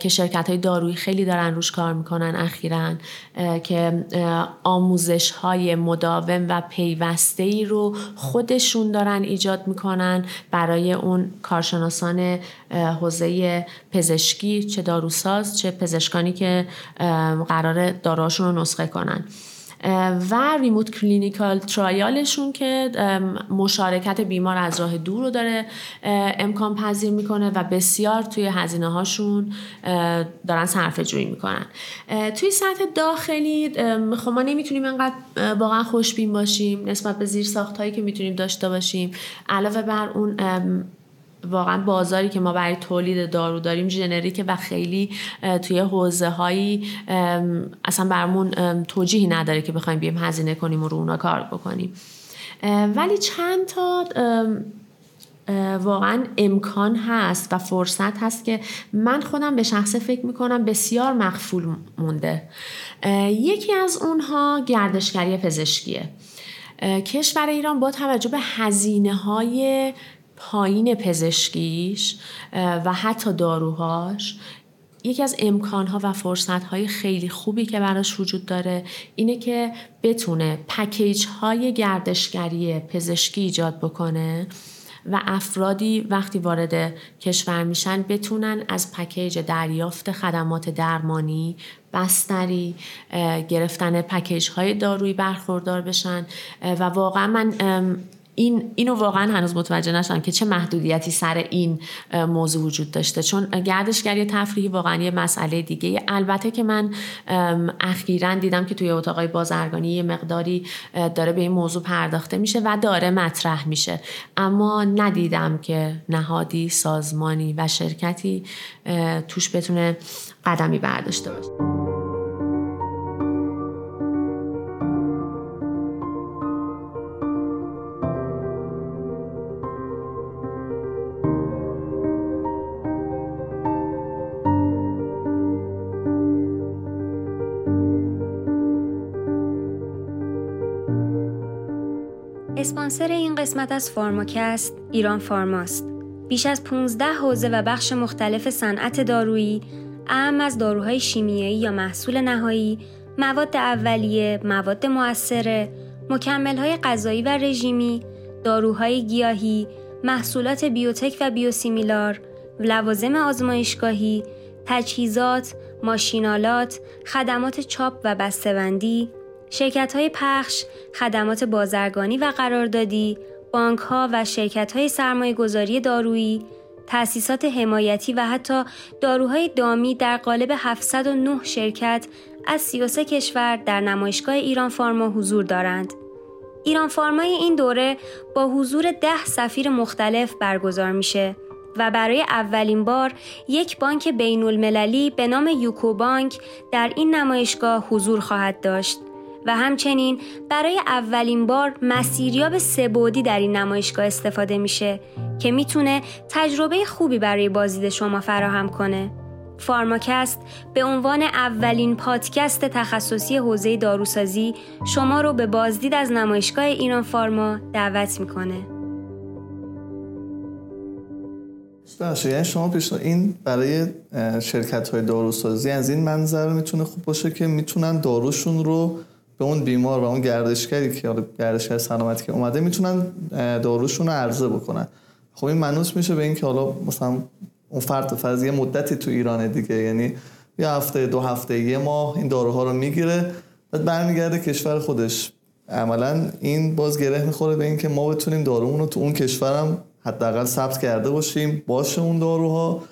[0.00, 2.92] که شرکت های دارویی خیلی دارن روش کار می‌کنن اخیرا
[3.62, 4.04] که
[4.64, 12.38] آموزش های مداوم و پیوسته ای رو خودشون دارن ایجاد می‌کنن برای اون کارشناسان
[13.00, 16.66] حوزه پزشکی چه داروساز چه پزشکانی که
[17.48, 19.24] قرار داروهاشون رو نسخه کنن.
[20.30, 22.90] و ریموت کلینیکال ترایالشون که
[23.50, 25.66] مشارکت بیمار از راه دور رو داره
[26.02, 29.52] امکان پذیر می‌کنه و بسیار توی هزینه هاشون
[30.46, 31.66] دارن صرفه جویی می‌کنن
[32.36, 33.72] توی سطح داخلی
[34.16, 35.14] خب ما نمی‌تونیم انقدر
[35.58, 39.10] واقعا خوشبین باشیم نسبت به زیر ساخت هایی که می‌تونیم داشته باشیم.
[39.48, 40.36] علاوه بر اون
[41.50, 45.10] واقعا بازاری که ما برای تولید دارو داریم جنریکه و خیلی
[45.62, 46.86] توی حوزه هایی
[47.84, 48.50] اصلا برمون
[48.84, 51.92] توجیهی نداره که بخوایم بیم هزینه کنیم و رو اونا کار بکنیم.
[52.94, 54.04] ولی چند تا
[55.78, 58.60] واقعا امکان هست و فرصت هست که
[58.92, 61.66] من خودم به شخصه فکر می‌کنم بسیار مخفول
[61.98, 62.42] مونده.
[63.28, 66.08] یکی از اونها گردشگری پزشکیه.
[66.82, 69.92] کشور ایران با توجه به هزینه های
[70.50, 72.16] پایین پزشکیش
[72.52, 74.38] و حتی داروهاش.
[75.04, 78.84] یکی از امکانها و فرصتهای خیلی خوبی که براش وجود داره
[79.14, 79.72] اینه که
[80.02, 84.46] بتونه پکیج های گردشگری پزشکی ایجاد بکنه
[85.06, 91.56] و افرادی وقتی وارد کشور میشن بتونن از پکیج دریافت خدمات درمانی
[91.92, 92.74] بستری
[93.48, 96.26] گرفتن پکیج های دارویی برخوردار بشن.
[96.62, 97.54] و واقعا من
[98.34, 101.80] این اینو واقعا هنوز متوجه نشدم که چه محدودیتی سر این
[102.14, 103.22] موضوع وجود داشته.
[103.22, 106.02] چون گردشگری تفریحی واقعا یه مسئله دیگه.
[106.08, 106.94] البته که من
[107.80, 110.66] اخیرا دیدم که توی اتاقای بازرگانی یه مقداری
[111.14, 114.00] داره به این موضوع پرداخته میشه و داره مطرح میشه.
[114.36, 118.44] اما ندیدم که نهادی سازمانی و شرکتی
[119.28, 119.96] توش بتونه
[120.44, 121.81] قدمی برداشته باشه.
[142.92, 145.88] اسپانسر این قسمت از فارماکست ایران فارماست.
[146.28, 149.60] بیش از 15 حوزه و بخش مختلف صنعت دارویی،
[150.08, 152.78] اهم از داروهای شیمیایی یا محصول نهایی،
[153.18, 155.72] مواد اولیه، مواد مؤثره،
[156.10, 158.02] مکملهای غذایی و رژیمی،
[158.44, 159.68] داروهای گیاهی،
[160.04, 162.20] محصولات بیوتک و بیوسیمیلار،
[162.60, 164.22] لوازم آزمایشگاهی،
[164.66, 169.08] تجهیزات، ماشینالات، خدمات چاپ و بسته‌بندی،
[169.52, 173.18] شرکت های پخش، خدمات بازرگانی و قراردادی،
[173.52, 176.46] بانک ها و شرکت های سرمایه گذاری دارویی،
[176.86, 178.64] تأسیسات حمایتی و حتی
[179.00, 182.06] داروهای دامی در قالب 709 شرکت
[182.46, 185.92] از 33 کشور در نمایشگاه ایران فارما حضور دارند.
[186.64, 187.96] ایران فارمای این دوره
[188.34, 191.36] با حضور ده سفیر مختلف برگزار میشه
[191.76, 193.12] و برای اولین بار
[193.48, 196.38] یک بانک بین المللی به نام یوکو بانک
[196.72, 199.00] در این نمایشگاه حضور خواهد داشت
[199.46, 200.18] و همچنین
[200.50, 205.00] برای اولین بار مسیریاب سبودی در این نمایشگاه استفاده میشه
[205.38, 209.10] که می‌تونه تجربه خوبی برای بازدید شما فراهم کنه.
[209.58, 210.40] فارماکست
[210.74, 214.54] به عنوان اولین پادکست تخصصی حوزه داروسازی
[214.94, 218.66] شما رو به بازدید از نمایشگاه ایران فارما دعوت می‌کنه.
[222.24, 223.86] یعنی شما پیش این برای
[224.40, 228.98] شرکت های داروسازی از این منظر می‌تونه خوب باشه که می‌تونن داروشون رو
[229.42, 233.06] به اون بیمار و اون گردشگری که حالا گردشگر سلامتی که اومده می‌تونن
[233.58, 234.88] داروشون رو عرضه بکنن.
[235.34, 237.18] خب این منوس میشه به اینکه حالا مثلا
[237.68, 240.12] اون فرد فرض یه مدتی تو ایرانه دیگه یعنی
[240.58, 243.30] یه هفته دو هفته یه ماه این داروها رو می‌گیره
[243.70, 245.32] بعد برمیگرده کشور خودش.
[245.68, 250.44] عملا این باز گره می‌خوره به اینکه ما بتونیم دارومون رو تو اون کشورم حداقل
[250.44, 252.82] ثبت کرده باشیم باشه اون داروها.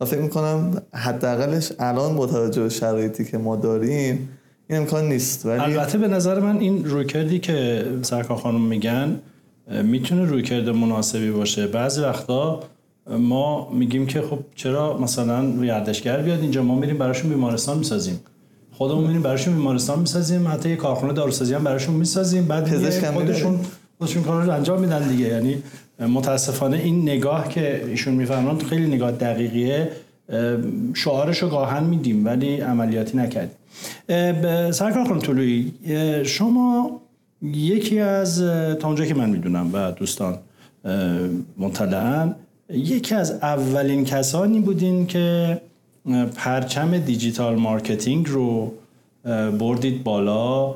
[0.00, 4.28] و فکر می‌کنم حداقلش الان با توجه شرایطی که ما داریم
[4.70, 5.46] این امکان نیست.
[5.46, 9.20] ولی البته به نظر من این رویکردی که سرکار خانم میگن
[9.82, 11.66] می‌تونه رویکرد مناسبی باشه.
[11.66, 12.60] بعضی وقتا
[13.18, 18.20] ما میگیم که خب چرا مثلا گردشگر بیاد اینجا؟ ما میریم براشون بیمارستان می‌سازیم.
[18.72, 20.48] خودمون میریم براشون بیمارستان می‌سازیم.
[20.48, 22.44] حتی یه کارخونه داروسازی هم براشون می‌سازیم.
[22.44, 23.60] بعد خودشون
[23.98, 25.28] خودشون کار رو انجام میدن دیگه.
[25.28, 25.62] یعنی
[26.00, 29.90] متاسفانه این نگاه که ایشون میفرمان خیلی نگاه دقیقیه.
[30.94, 33.56] شعارش رو گاهاً میدیم ولی عملیاتی نکردیم.
[34.72, 35.72] سرکار خانم طلویی
[36.24, 37.00] شما
[37.42, 38.40] یکی از
[38.80, 40.38] تا اونجا که من می‌دونم و دوستان
[41.58, 42.32] مطلعا
[42.68, 45.60] یکی از اولین کسانی بودین که
[46.36, 48.72] پرچم digital marketing رو
[49.58, 50.74] بردید بالا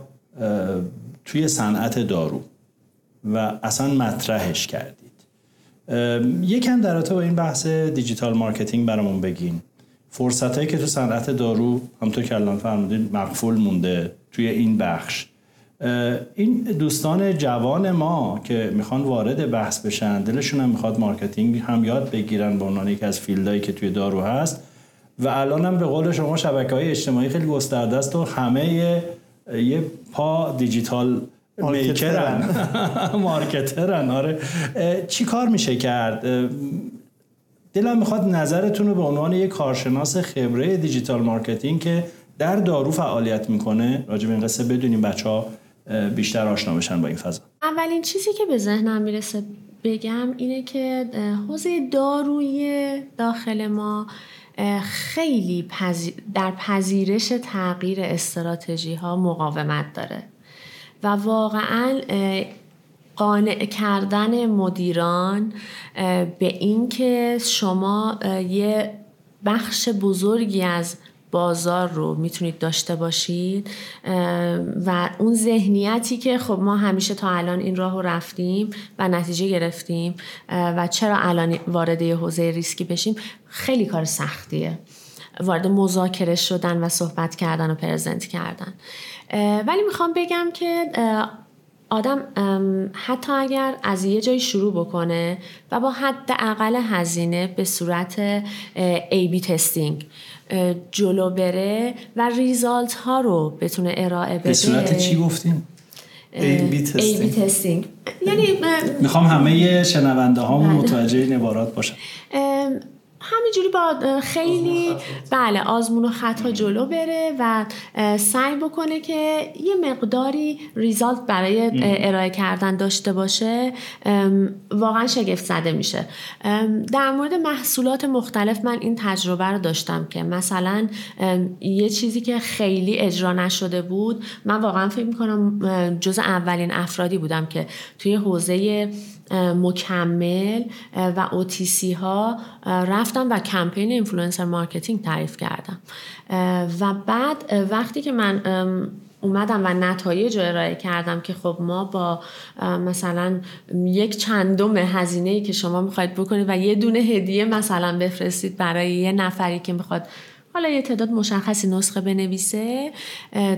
[1.25, 2.43] توی صنعت دارو
[3.25, 5.05] و اصلا مطرحش کردید.
[6.43, 9.63] یکم در با این بحث digital marketing برامون بگین.
[10.17, 15.27] فرصت که تو صنعت دارو همونطور که الان فرمودین مغفول مونده توی این بخش.
[16.35, 22.11] این دوستان جوان ما که می‌خوان وارد بحث بشن دلشون هم می‌خواد marketing هم یاد
[22.11, 24.63] بگیرن به عنوان یکی از field هایی که توی دارو هست.
[25.19, 28.75] و الان هم به قول شما شبکه های اجتماعی خیلی گسترده است و همه
[29.55, 31.21] یه پا دیجیتال
[31.59, 32.49] میکرن.
[33.19, 34.11] marketer ن.
[34.19, 34.39] آره.
[35.09, 36.51] چی کار میشه کرد؟
[37.75, 42.05] دلم می‌خواد نظرتون رو به عنوان یک کارشناس خبره digital marketing که
[42.39, 45.47] در دارو فعالیت می‌کنه راجع به این قصه بدونیم بچه ها
[46.15, 47.41] بیشتر آشنا بشن با این فضا.
[47.63, 49.43] اولین چیزی که به ذهنم می‌رسه
[49.85, 51.07] بگم اینه که
[51.49, 54.07] حوزه داروی داخل ما
[54.83, 55.69] خیلی
[56.35, 60.23] در پذیرش تغییر استراتژی ها مقاومت داره
[61.03, 62.01] و واقعا
[63.17, 65.53] قانع کردن مدیران
[66.39, 68.95] به اینکه شما یه
[69.45, 70.97] بخش بزرگی از
[71.31, 73.71] بازار رو می‌تونید داشته باشید
[74.87, 79.49] و اون ذهنیتی که خب ما همیشه تا الان این راه رو رفتیم و نتیجه
[79.49, 80.15] گرفتیم
[80.49, 83.15] و چرا الان وارد یه حوزه ریسکی بشیم
[83.47, 84.79] خیلی کار سختیه.
[85.41, 88.75] وارد مذاکره شدن و صحبت کردن و present کردن.
[89.67, 90.85] ولی می‌خوام بگم که
[91.95, 92.19] آدم
[92.93, 95.39] حتی اگر از یه جای شروع بکنه
[95.73, 98.43] و با حد اقل هزینه به صورت
[99.11, 100.07] A/B testing
[100.91, 105.67] جلو بره و result ها رو بتونه ارائه بده به صورت چی گفتیم؟
[106.33, 107.85] ای بی تستینگ
[108.27, 108.47] یعنی
[109.01, 110.79] می‌خوام همه شنونده هامون بله.
[110.79, 111.95] متوجه این عبارات باشن
[113.25, 114.97] همینجوری با خیلی
[115.31, 117.65] بله آزمون و خطا جلو بره و
[118.17, 123.73] سعی بکنه که یه مقداری ریزالت برای ارائه کردن داشته باشه
[124.71, 126.07] واقعا شگفت زده میشه.
[126.93, 130.89] در مورد محصولات مختلف من این تجربه رو داشتم که مثلا
[131.61, 137.47] یه چیزی که خیلی اجرا نشده بود من واقعا فکر می‌کنم جز اولین افرادی بودم
[137.47, 137.67] که
[137.99, 138.89] توی حوزه
[139.33, 140.63] مکمل
[140.97, 145.79] و OTC ها رفتم و کمپین influencer marketing تعریف کردم.
[146.81, 148.43] و بعد وقتی که من
[149.21, 152.21] اومدم و نتایج ارائه کردم که خب ما با
[152.63, 153.41] مثلا
[153.85, 158.93] یک چندم هزینه ای که شما می‌خواید بکنید و یه دونه هدیه مثلا بفرستید برای
[158.93, 160.07] یه نفری که می‌خواد
[160.55, 162.93] حالا یه تعداد مشخصی نسخه بنویسه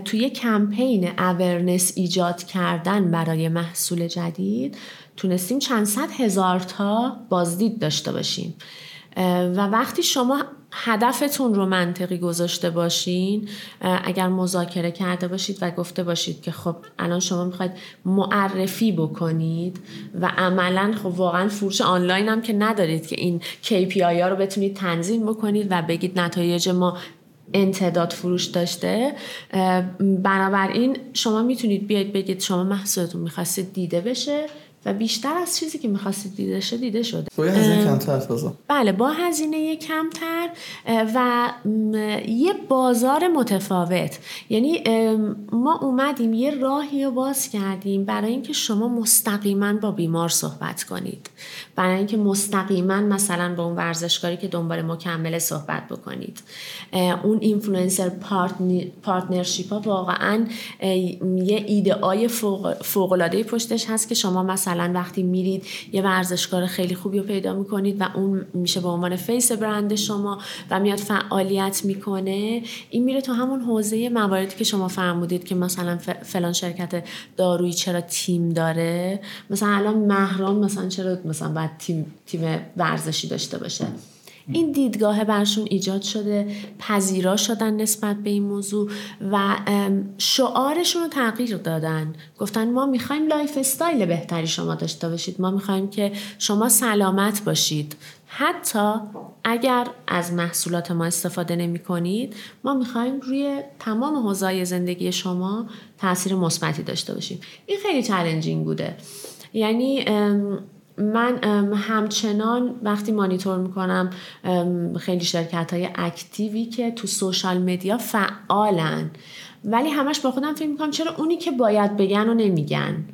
[0.04, 4.76] توی کمپین اورنس ایجاد کردن برای محصول جدید
[5.16, 8.54] تونستیم چند صد هزار تا بازدید داشته باشیم.
[9.56, 13.48] و وقتی شما هدفتون رو منطقی گذاشته باشین
[13.80, 17.72] اگر مذاکره کرده باشید و گفته باشید که خب الان شما می‌خواید
[18.04, 19.80] معرفی بکنید
[20.20, 24.76] و عملا خب واقعا فروش آنلاین هم که ندارید که این KPI ها رو بتونید
[24.76, 26.98] تنظیم بکنید و بگید نتایج ما
[27.54, 29.14] انتداد فروش داشته
[30.00, 34.46] بنابراین شما می‌تونید بیاید بگید شما محصولتون می‌خواستید دیده بشه
[34.86, 37.26] و بیشتر از چیزی که می‌خواستید دیده شده دیده شده.
[37.36, 38.18] با هزینه کمتر
[38.68, 40.48] بله با هزینه کمتر
[41.14, 41.50] و
[42.28, 44.18] یه بازار متفاوت.
[44.48, 44.82] یعنی
[45.52, 51.30] ما اومدیم یه راهی رو باز کردیم برای اینکه شما مستقیما با بیمار صحبت کنید.
[51.76, 56.42] برای اینکه مستقیما مثلا با اون ورزشکاری که دنبال مکمل صحبت بکنید.
[57.22, 58.08] اون influencer
[59.02, 60.46] partnership ها واقعا
[60.80, 62.28] یه ایده
[62.82, 67.54] فوق العاده پشتش هست که شما مثلا وقتی میرید یه ورزشکار خیلی خوبی رو پیدا
[67.54, 70.38] می‌کنید و اون میشه به عنوان face برند شما
[70.70, 75.98] و میاد فعالیت می‌کنه این میره تو همون حوزه مواردی که شما فرمودید که مثلا
[76.22, 77.04] فلان شرکت
[77.36, 79.20] دارویی چرا تیم داره.
[79.50, 83.86] مثلا الان مهران مثلا چرا مثلا باید تیم تیم ورزشی داشته باشه.
[84.52, 88.90] این دیدگاه براشون ایجاد شده پذیرا شدن نسبت به این موضوع
[89.32, 89.56] و
[90.18, 92.14] شعارشون رو تغییر دادن.
[92.38, 95.40] گفتن ما می‌خوایم lifestyle بهتری شما داشته باشید.
[95.40, 97.96] ما می‌خوایم که شما سلامت باشید.
[98.26, 98.92] حتی
[99.44, 105.66] اگر از محصولات ما استفاده نمی کنید ما می‌خوایم روی تمام حوزه‌های زندگی شما
[105.98, 107.40] تاثیر مثبتی داشته باشیم.
[107.66, 108.96] این خیلی challenging بوده.
[109.52, 110.04] یعنی
[110.98, 111.38] من
[111.74, 114.10] همچنان وقتی مانیتور می‌کنم
[114.98, 119.10] خیلی شرکت های active ی که تو social media فعالن.
[119.64, 123.04] ولی همش با خودم فکر می‌کنم چرا اونی که باید بگن و نمیگن.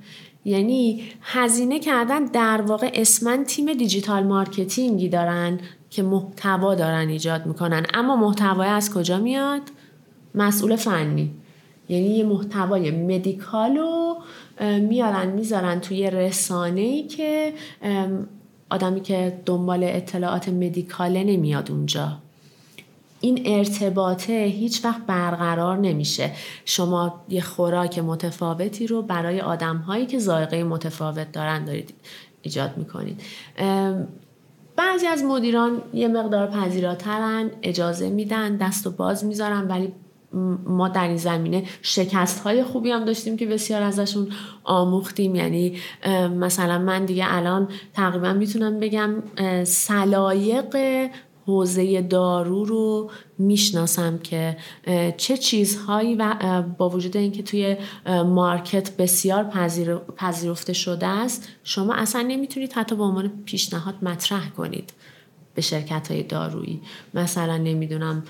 [0.44, 5.60] یعنی هزینه کردن در واقع اسماً تیم digital marketing ی دارن
[5.90, 7.86] که محتوا دارن ایجاد می‌کنن.
[7.94, 9.62] اما محتوای از کجا میاد؟
[10.34, 11.30] مسئول فنی.
[11.88, 14.14] یعنی یه محتوای medical و
[14.78, 17.52] میارن می‌ذارن توی رسانه ای که
[18.70, 22.18] آدمی که دنبال اطلاعات مدیکاله نمیاد اونجا.
[23.20, 26.30] این ارتباطه هیچ وقت برقرار نمیشه.
[26.64, 31.94] شما یه خوراک متفاوتی رو برای آدم هایی که ذائقه متفاوت دارن دارید
[32.42, 33.20] ایجاد می‌کنید.
[34.76, 39.92] بعضی از مدیران یه مقدار پذیراترن اجازه میدن دست و باز می‌ذارن ولی
[40.66, 44.28] ما در این زمینه شکست های خوبی هم داشتیم که بسیار ازشون
[44.64, 45.34] آموختیم.
[45.34, 45.78] یعنی
[46.36, 49.22] مثلا من دیگه الان تقریبا می‌تونم بگم
[49.64, 50.76] سلایق
[51.46, 54.56] حوزه دارو رو می‌شناسم که
[55.16, 56.34] چه چیزهایی و
[56.78, 57.76] با وجود اینکه توی
[58.26, 59.44] مارکت بسیار
[60.16, 64.92] پذیرفته شده است شما اصلا نمی‌تونید حتی به عنوان پیشنهاد مطرح کنید.
[65.54, 66.80] به شرکت های دارویی.
[67.14, 68.22] مثلا نمی‌دونم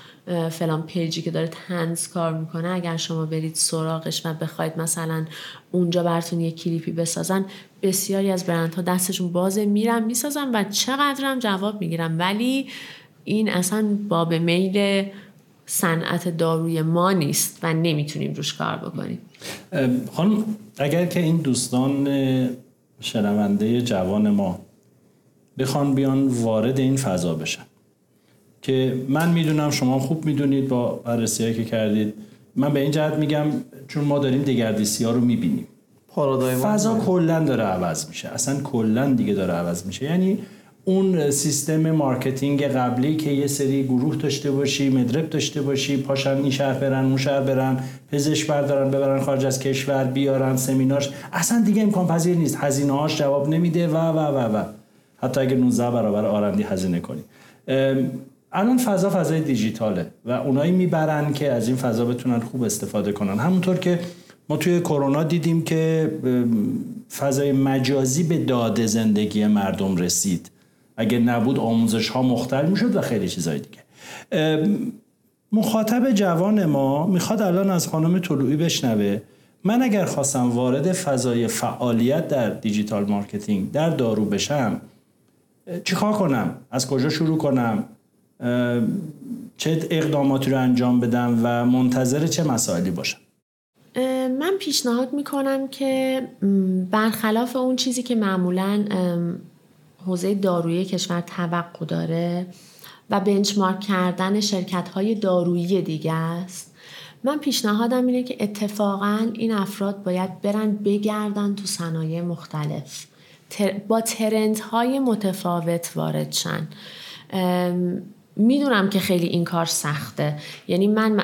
[0.49, 5.25] فلان پیجی که داره تنز کار می‌کنه اگر شما برید سراغش و بخواید مثلا
[5.71, 7.45] اونجا براتون یه کلیپی بسازن
[7.81, 12.17] بسیاری از برندها دستشون بازه میرن می‌سازن و چقدرم جواب می‌گیرن.
[12.17, 12.67] ولی
[13.23, 15.05] این اصلا باب میل
[15.65, 19.19] صنعت داروی ما نیست و نمی‌تونیم روش کار بکنیم.
[20.13, 20.45] خانم
[20.77, 22.07] اگر که این دوستان
[22.99, 24.59] شنونده جوان ما
[25.57, 27.63] بخوان بیان وارد این فضا بشن.
[28.61, 32.13] که من می‌دونم شما خوب می‌دونید با بررسی که کردید.
[32.55, 33.45] من به این جهت میگم
[33.87, 35.67] چون ما داریم دگردیسی ها رو می‌بینیم.
[36.63, 38.29] فضا کلا داره عوض میشه.
[38.29, 40.05] اصلا کلا دیگه داره عوض میشه.
[40.05, 40.37] یعنی
[40.85, 46.37] اون سیستم marketing قبلی که یه سری گروه داشته باشی med rep داشته باشی پاشن
[46.37, 51.09] این شهر برن اون شهر برن پزشک بردارن ببرن خارج از کشور بیارن سمینارش.
[51.33, 52.57] اصلا دیگه امکان پذیر نیست.
[52.59, 54.63] هزینه هاش جواب نمیده و و و و.
[55.23, 57.21] حتی اگر 19 برابر R&D هزینه کنی.
[58.51, 63.39] الان فضا فضای دیجیتاله و اونایی می‌برن که از این فضا بتونن خوب استفاده کنن.
[63.39, 63.99] همونطور که
[64.49, 66.11] ما توی کرونا دیدیم که
[67.17, 70.51] فضای مجازی به داد زندگی مردم رسید.
[70.97, 73.83] اگر نبود آموزش ها مختل می‌شد و خیلی چیزای دیگه.
[75.51, 79.21] مخاطب جوان ما می‌خواد الان از خانم طلوعی بشنوه.
[79.63, 84.81] من اگر خواستم وارد فضای فعالیت در digital marketing در دارو بشم
[85.83, 87.83] چیکار کنم؟ از کجا شروع کنم؟
[89.57, 93.17] چه اقداماتی رو انجام بدم و منتظر چه مسائلی باشم؟
[94.39, 96.21] من پیشنهاد می‌کنم که
[96.91, 98.85] برخلاف اون چیزی که معمولا
[100.05, 102.47] حوزه دارویی کشور توقع داره
[103.09, 106.73] و بنچمارک کردن شرکت های دارویی دیگه است
[107.23, 113.07] من پیشنهادم اینه که اتفاقا این افراد باید برن بگردن تو صنایع مختلف.
[113.87, 116.67] با ترنت های متفاوت وارد شن.
[118.35, 120.39] می‌دونم که خیلی این کار سخته.
[120.67, 121.23] یعنی من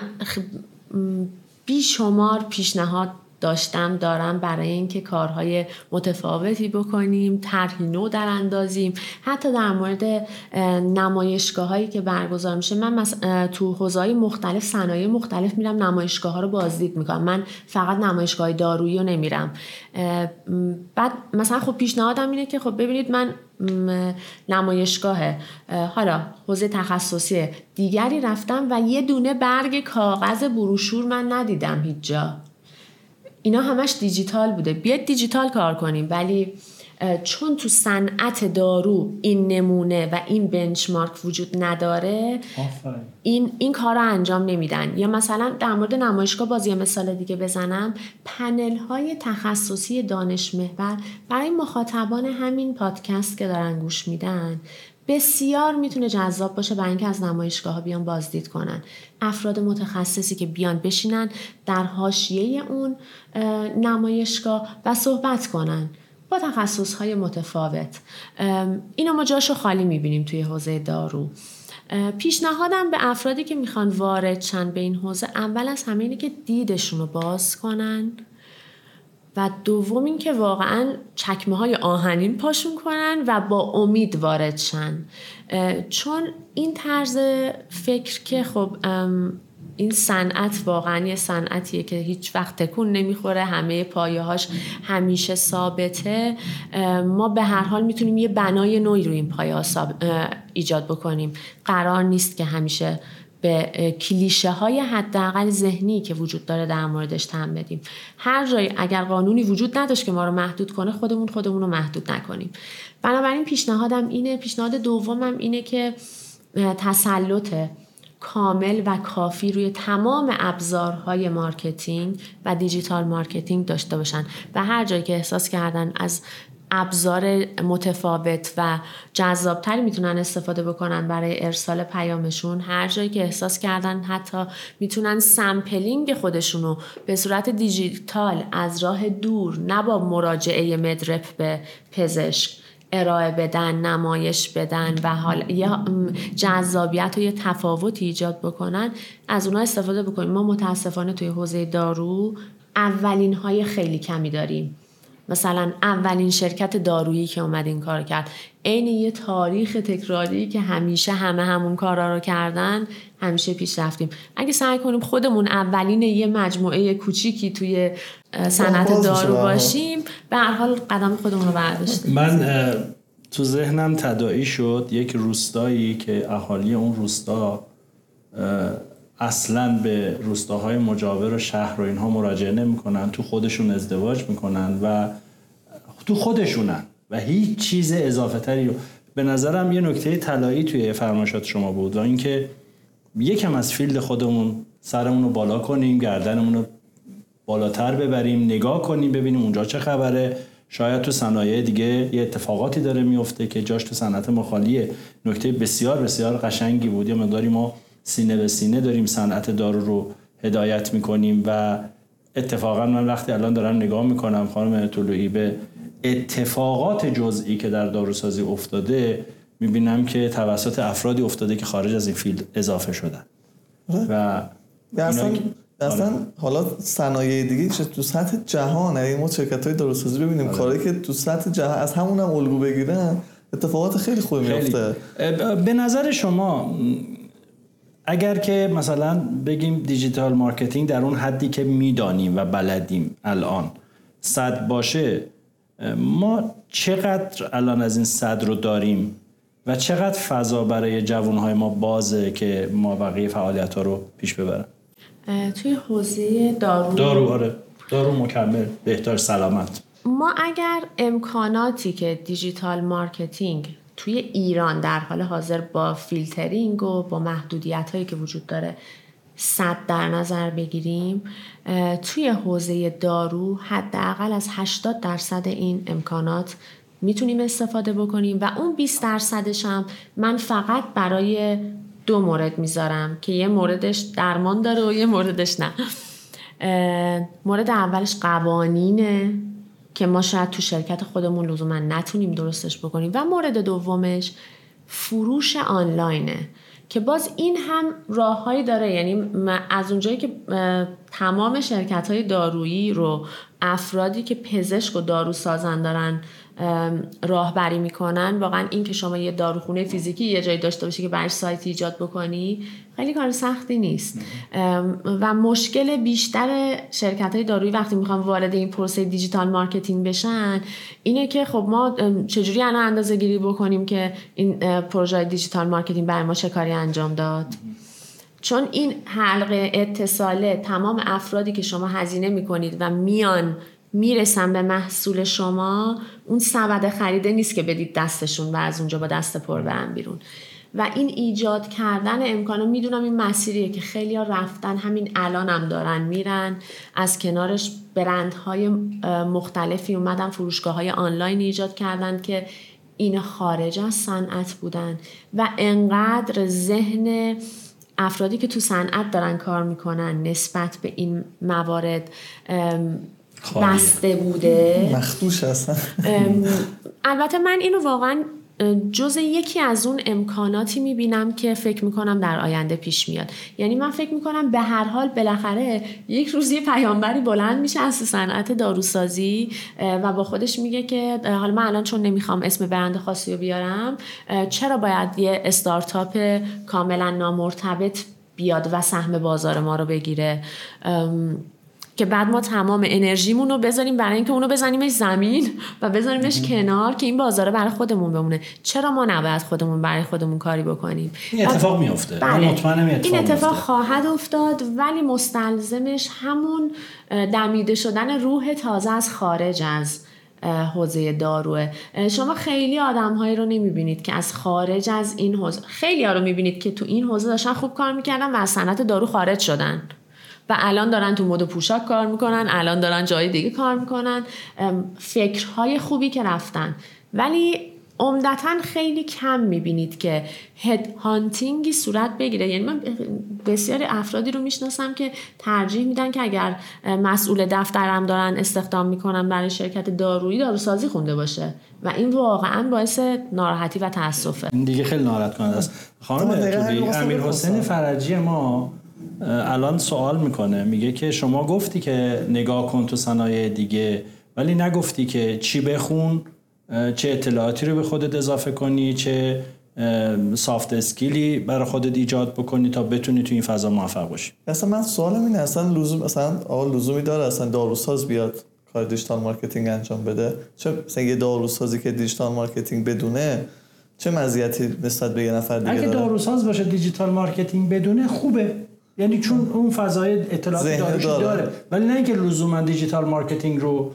[1.66, 3.12] بیشمار پیشنهاد
[3.42, 8.94] داشتم دارم برای اینکه کارهای متفاوتی بکنیم طرحی نو در اندازیم.
[9.22, 10.28] حتی در مورد
[10.98, 13.04] نمایشگاه هایی که برگزار میشه من
[13.48, 17.24] تو حوزه‌های مختلف صنایع مختلف میرم نمایشگاه ها رو بازدید می‌کنم.
[17.24, 19.54] من فقط نمایشگاه دارویی رو نمیرم.
[20.96, 23.34] بعد مثلا خب پیشنهادم اینه که خب ببینید من
[24.50, 25.18] نمایشگاه
[25.96, 32.49] حالا حوزه تخصصی دیگری رفتم و یه دونه برگ کاغذ بروشور من ندیدم هیچ جا.
[33.42, 34.74] اینا همش دیجیتال بوده.
[34.74, 36.54] بیاید دیجیتال کار کنیم ولی
[37.24, 42.40] چون تو صنعت دارو این نمونه و این بنچمارک وجود نداره
[43.24, 44.98] این این کار رو انجام نمیدن.
[44.98, 47.94] یا مثلا در مورد نمایشگاه باز یه مثال دیگه بزنم.
[48.26, 50.98] پنل های تخصصی دانش محور
[51.30, 54.60] برای مخاطبان همین پادکست که دارن گوش میدن
[55.10, 58.84] بسیار می‌تونه جذاب باشه برای اینکه از نمایشگاه ها بیان بازدید کنن.
[59.22, 61.30] افراد متخصصی که بیان بشینن
[61.66, 62.96] در حاشیه اون
[63.78, 65.90] نمایشگاه و صحبت کنن
[66.30, 68.00] با تخصص های متفاوت
[68.96, 71.30] اینو ما جاشو خالی می‌بینیم توی حوزه دارو.
[72.18, 76.30] پیشنهادم به افرادی که می‌خوان وارد چند به این حوزه اول از همه اینه که
[76.30, 78.12] دیدشون رو باز کنن.
[79.40, 85.06] و دوم اینکه واقعا چکمه های آهنین پاشون کنن و با امید وارد شن.
[85.90, 86.24] چون
[86.54, 87.18] این طرز
[87.70, 88.78] فکر که خب
[89.76, 94.48] این صنعت واقعا یه صنعتیه که هیچ وقت تکون نمی‌خوره همه پایه هاش
[94.84, 96.36] همیشه ثابته.
[97.06, 99.64] ما به هر حال می‌تونیم یه بنای نوعی رو این پایه ها
[100.54, 101.34] ایجاد بکنیم.
[101.66, 103.00] قرار نیست که همیشه
[103.42, 107.82] به کلیشه های حداقل ذهنی که وجود داره در موردش تم بدیم.
[108.18, 112.12] هر جایی اگر قانونی وجود نداشت که ما رو محدود کنه خودمون خودمون رو محدود
[112.12, 112.50] نکنیم.
[113.02, 115.94] بنابراین پیشنهادم اینه پیشنهاد دومم اینه که
[116.78, 117.54] تسلط
[118.20, 124.26] کامل و کافی روی تمام ابزارهای marketing و digital marketing داشته باشن.
[124.56, 126.22] و هر جایی که احساس کردن از
[126.72, 128.80] ابزار متفاوت و
[129.14, 132.62] جذابتری می‌تونن استفاده بکنن برای ارسال پیامشون.
[132.62, 134.44] هر جایی که احساس کردن حتی
[134.80, 141.60] می‌تونن sampling خودشونو به صورت دیجیتال از راه دور نه با مراجعه med rep به
[141.92, 142.52] پزشک
[142.94, 145.86] ارائه بدن نمایش بدن و حالا یه
[146.36, 148.92] جذابیت و یه تفاوتی ایجاد بکنن
[149.28, 150.32] از اونها استفاده بکنیم.
[150.32, 152.36] ما متاسفانه توی حوزه دارو
[152.76, 154.76] اولین های خیلی کمی داریم.
[155.30, 158.30] مثلا اولین شرکت دارویی که اومد این کار کرد.
[158.66, 162.88] عین یه تاریخ تکراری که همیشه همه همون کارا رو کردن
[163.22, 164.10] همیشه پیش رفتیم.
[164.36, 167.92] اگه سعی کنیم خودمون اولین یه مجموعه کوچیکی توی
[168.50, 170.00] صنعت دارو باشیم
[170.30, 172.14] به هر حال قدم خودمون رو برداشتیم.
[172.14, 172.74] من
[173.32, 177.66] تو ذهنم تداعی شد یک روستایی که اهالی اون روستا
[179.20, 185.10] اصلا به روستاهای مجاور و شهر و اینها مراجعه نمی‌کنن تو خودشون ازدواج می‌کنن و
[186.06, 188.74] تو خودشونن و هیچ چیز اضافه تری رو
[189.16, 192.50] به نظرم یه نکته طلایی توی فرمایشات شما بود و اینکه
[193.20, 196.66] یکم از فیلد خودمون سرمون رو بالا کنیم گردنمون رو
[197.46, 200.38] بالاتر ببریم نگاه کنیم ببینیم اونجا چه خبره.
[200.70, 204.92] شاید تو صنایع دیگه یه اتفاقاتی داره میفته که جاش تو صنعت مخالیه
[205.26, 207.10] نکته بسیار بسیار قشنگی بود.
[207.10, 210.12] یه مقداری ما سینه به سینه داریم صنعت دارو رو
[210.44, 211.80] هدایت می‌کنیم و
[212.36, 215.56] اتفاقا من وقتی الان دارم نگاه می‌کنم خانم طلوعی به
[216.04, 219.26] اتفاقات جزئی که در داروسازی افتاده
[219.60, 223.24] می‌بینم که توسط افرادی افتاده که خارج از این field اضافه شدن.
[224.10, 224.42] و
[224.98, 225.32] اصلا
[225.82, 230.58] اصلا حالا صنایع دیگه که تو سطح جهان یعنی ما شرکت های داروسازی ببینیم آره.
[230.58, 233.18] کاری که تو سطح جهان از همون هم الگو بگیرن
[233.54, 234.96] اتفاقات خیلی خوبی میفته
[235.66, 236.80] به نظر شما
[238.10, 243.72] اگر که مثلا بگیم digital marketing در اون حدی که می‌دانیم و بلدیم الان
[244.22, 245.22] صد باشه
[245.98, 249.16] ما چقدر الان از این صد رو داریم
[249.68, 254.66] و چقدر فضا برای جوانهای ما بازه که ما بقیه فعالیت ها رو پیش ببرن؟
[255.62, 256.94] توی حوزه دارو.
[256.94, 257.56] دارو آره.
[257.92, 259.82] دارو مکمل بهتر سلامت.
[260.06, 267.20] ما اگر امکاناتی که digital marketing توی ایران در حال حاضر با فیلترینگ و با
[267.20, 268.78] محدودیت هایی که وجود داره
[269.36, 271.24] صد در نظر بگیریم
[272.02, 276.56] توی حوزه دارو حداقل از 80 درصد این امکانات
[277.02, 279.86] می‌تونیم استفاده بکنیم و اون 20 درصدش هم
[280.18, 281.58] من فقط برای
[282.06, 285.72] دو مورد می‌ذارم که یه موردش درمان داره و یه موردش نه.
[287.46, 289.34] مورد اولش قوانینه.
[290.00, 293.12] که ما شاید تو شرکت خودمون لزوما نتونیم درستش بکنیم.
[293.14, 294.32] و مورد دومش
[294.88, 296.50] فروش آنلاینه
[296.90, 298.92] که باز این هم راههایی داره.
[298.94, 299.30] یعنی
[299.70, 300.30] از اونجایی که
[301.12, 303.26] تمام شرکت های دارویی رو
[303.62, 306.22] افرادی که پزشک و دارو سازن دارن
[307.22, 308.40] راهبری می‌کنن.
[308.40, 311.96] واقعا این که شما یه داروخونه فیزیکی یه جایی داشته باشی که براش سایت ایجاد
[311.96, 312.64] بکنی
[312.96, 314.20] خیلی کار سختی نیست.
[315.06, 320.62] و مشکل بیشتر شرکت های دارویی وقتی می‌خوان وارد این پروسه digital marketing بشن
[321.04, 321.96] اینه که خب ما
[322.28, 327.16] چجوری الان اندازه گیری بکنیم که این پروژه digital marketing برای ما چه کاری انجام
[327.16, 327.46] داد؟
[328.42, 333.58] چون این حلقه اتصاله تمام افرادی که شما هزینه می‌کنید و میان
[333.94, 339.08] می‌رسن به محصول شما اون سبد خریده نیست که بدید دستشون و از اونجا با
[339.08, 340.20] دست پر برن بیرون.
[340.76, 345.70] و این ایجاد کردن امکانه می‌دونم این مسیریه که خیلی ها رفتن همین الان هم
[345.70, 346.56] دارن میرن
[346.96, 348.68] از کنارش برندهای
[349.08, 352.46] مختلفی اومدن فروشگاه های آنلاین ایجاد کردن که
[352.98, 355.00] این خارج از صنعت بودن.
[355.34, 357.38] و انقدر ذهن
[357.98, 362.12] افرادی که تو صنعت دارن کار می‌کنن نسبت به این موارد
[363.62, 364.90] بسته بوده.
[364.96, 365.78] مخدوش هستن.
[367.04, 368.24] البته من اینو واقعا
[368.92, 373.32] جز یکی از اون امکاناتی می‌بینم که فکر می‌کنم در آینده پیش میاد.
[373.58, 377.96] یعنی من فکر می‌کنم به هر حال بالاخره یک روز یه پیامبری بلند میشه از
[377.96, 383.32] صنعت داروسازی و با خودش میگه که حالا من الان چون نمی‌خوام اسم برند خاصی
[383.32, 383.98] رو بیارم
[384.50, 388.00] چرا باید یه استارتاپ کاملا نامرتبط
[388.36, 390.44] بیاد و سهم بازار ما رو بگیره؟
[392.00, 395.50] که بعد ما تمام انرژیمون رو بذاریم برای اینکه اونو بزنیمش زمین
[395.82, 398.42] و بذاریمش کنار که این بازاره برای خودمون بمونه.
[398.64, 402.52] چرا ما نباید خودمون برای خودمون کاری بکنیم؟ این اتفاق میفته بله.
[402.52, 406.72] مطمئنم این اتفاق خواهد افتاد ولی مستلزمش همون
[407.10, 410.00] دمیده شدن روح تازه از خارج از
[410.76, 411.70] حوزه داروه.
[412.10, 416.64] شما خیلی آدمهایی رو نمی‌بینید که از خارج از این حوزه خیلی ها رو می‌بینید
[416.64, 419.82] که تو این حوزه داشتن خوب کار می‌کردن و از صنعت دارو خارج شدن.
[420.50, 424.24] و الان دارن تو مد پوشاک کار می‌کنن الان دارن جای دیگه کار می‌کنن.
[424.98, 426.76] فکرهای خوبی که رفتن.
[427.14, 427.72] ولی
[428.02, 430.24] عمدتا خیلی کم می‌بینید که
[430.62, 432.48] هد هانتینگی صورت بگیره.
[432.48, 432.82] یعنی من
[433.46, 439.50] بسیاری افرادی رو می‌شناسم که ترجیح میدن که اگر مسئول دفترم دارن استخدام می‌کنن برای
[439.50, 441.54] شرکت دارویی داروسازی خونده باشه.
[441.84, 443.00] و این واقعا باعث
[443.32, 445.94] ناراحتی و تاسفه دیگه خیلی ناراحت کننده است.
[446.02, 446.30] خانم
[446.94, 448.74] امیر حسین فرجی ما
[449.22, 450.64] الان سوال می‌کنه.
[450.64, 454.04] میگه که شما گفتی که نگاه کن تو صنایع دیگه
[454.38, 456.22] ولی نگفتی که چی بخون
[456.96, 459.42] چه اطلاعاتی رو به خودت اضافه کنی چه
[460.36, 464.32] soft skill ی برای خودت ایجاد بکنی تا بتونی تو این فضا موفق باشی.
[464.48, 468.44] اصلا من سوالم اینه اصلا لزوم اصلا آقا لزومی داره اصلا داروساز بیاد
[468.74, 473.46] کار digital marketing انجام بده؟ چه مثلا یه داروسازی که digital marketing بدونه
[473.98, 478.56] چه مزیتی نسبت به یه نفر دیگه اگه داروساز باشه digital marketing بدونه خوبه.
[479.00, 480.98] یعنی چون اون فضای اطلاعات داره.
[481.04, 481.48] داره.
[481.72, 483.92] ولی نه اینکه لزوما digital marketing رو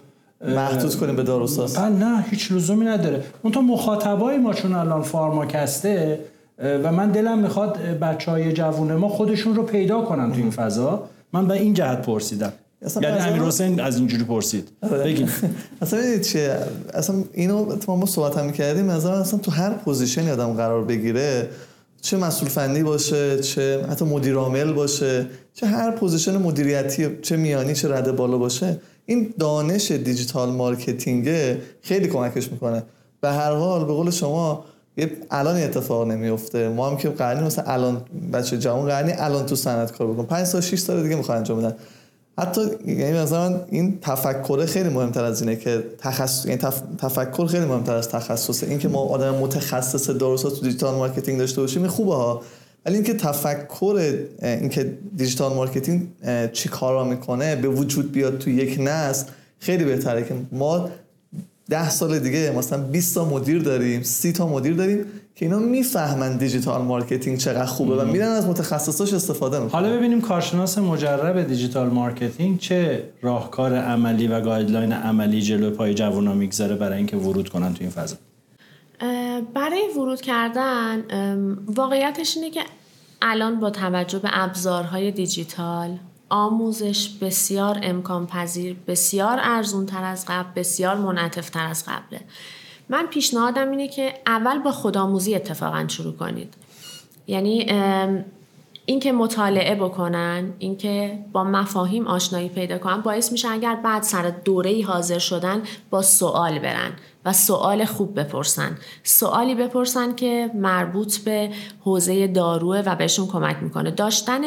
[0.49, 1.79] محدود کنیم به داروساز.
[1.79, 3.25] نه هیچ لزومی نداره.
[3.43, 6.19] اون تو مخاطبای ما چون الان فارماکسته
[6.59, 11.09] و من دلم می‌خواد بچه های جوون ما خودشون رو پیدا کنن تو این فضا.
[11.33, 12.53] من به این جهت پرسیدم.
[13.03, 14.69] یعنی امیر حسین از اینجوری پرسید.
[14.83, 15.05] آره.
[15.05, 15.29] بگین
[15.83, 16.59] اصلا چیه؟
[16.95, 21.49] اصلا اینو ما صحبت هم کردیم مثلا اصلا تو هر position ی آدم قرار بگیره
[22.05, 27.75] چه مسئول فنی باشه چه حتی مدیر عامل باشه چه هر position مدیریتی چه میانی
[27.75, 31.29] چه رده بالا باشه این دانش digital marketing
[31.83, 32.83] خیلی کمکش می‌کنه.
[33.21, 34.65] به هر حال به قول شما
[34.97, 38.03] یه الان اتفاق نمیفته ما هم که قرنی مثلا الان
[38.33, 41.59] بچه جوان قرنی الان تو صنعت کار بکن 5 سال 6 سال دیگه می‌خوان انجام
[41.59, 41.75] بدن.
[42.39, 46.59] حتی یعنی مثلا این تفکر خیلی مهمتر از اینه که تخصص یعنی
[46.99, 51.61] تفکر خیلی مهمتر از تخصص این که ما آدم متخصص درست تو دیجیتال مارکتینگ داشته
[51.61, 52.43] باشیم خوبه ها.
[52.87, 56.07] ولی اینکه تفکر اینکه دیجیتال مارکتینگ
[56.53, 59.27] چی کارا می‌کنه به وجود بیاد تو یک نسل
[59.59, 60.89] خیلی بهتره که ما
[61.71, 65.05] ده سال دیگه مثلا 20 تا مدیر داریم 30 تا مدیر داریم
[65.37, 69.81] که اینا می‌فهمن digital marketing چقدر خوبه و میرن از متخصصاش استفاده می‌کنن.
[69.81, 76.35] حالا ببینیم کارشناس مجرب digital marketing چه راهکار عملی و guideline عملی جلو پای جوونا
[76.35, 78.17] می‌گذاره برای اینکه ورود کنن تو این فضا؟
[79.55, 81.05] برای ورود کردن
[81.67, 82.61] واقعیتش اینه که
[83.23, 90.49] الان با توجه به ابزارهای دیجیتال آموزش بسیار امکان پذیر بسیار ارزون تر از قبل
[90.57, 92.21] بسیار منعطف تر از قبله.
[92.89, 96.55] من پیشنهادم اینه که اول با خودآموزی اتفاقا شروع کنید.
[97.27, 97.67] یعنی
[98.87, 104.71] اینکه مطالعه بکنن اینکه با مفاهیم آشنایی پیدا کنن باعث میشه اگر بعد سر دوره
[104.71, 106.93] ای حاضر شدن با سوال برن
[107.25, 108.79] و سوال خوب بپرسن.
[109.03, 113.91] سوالی بپرسن که مربوط به حوزه داروه و بهشون کمک می‌کنه.
[113.91, 114.41] داشتن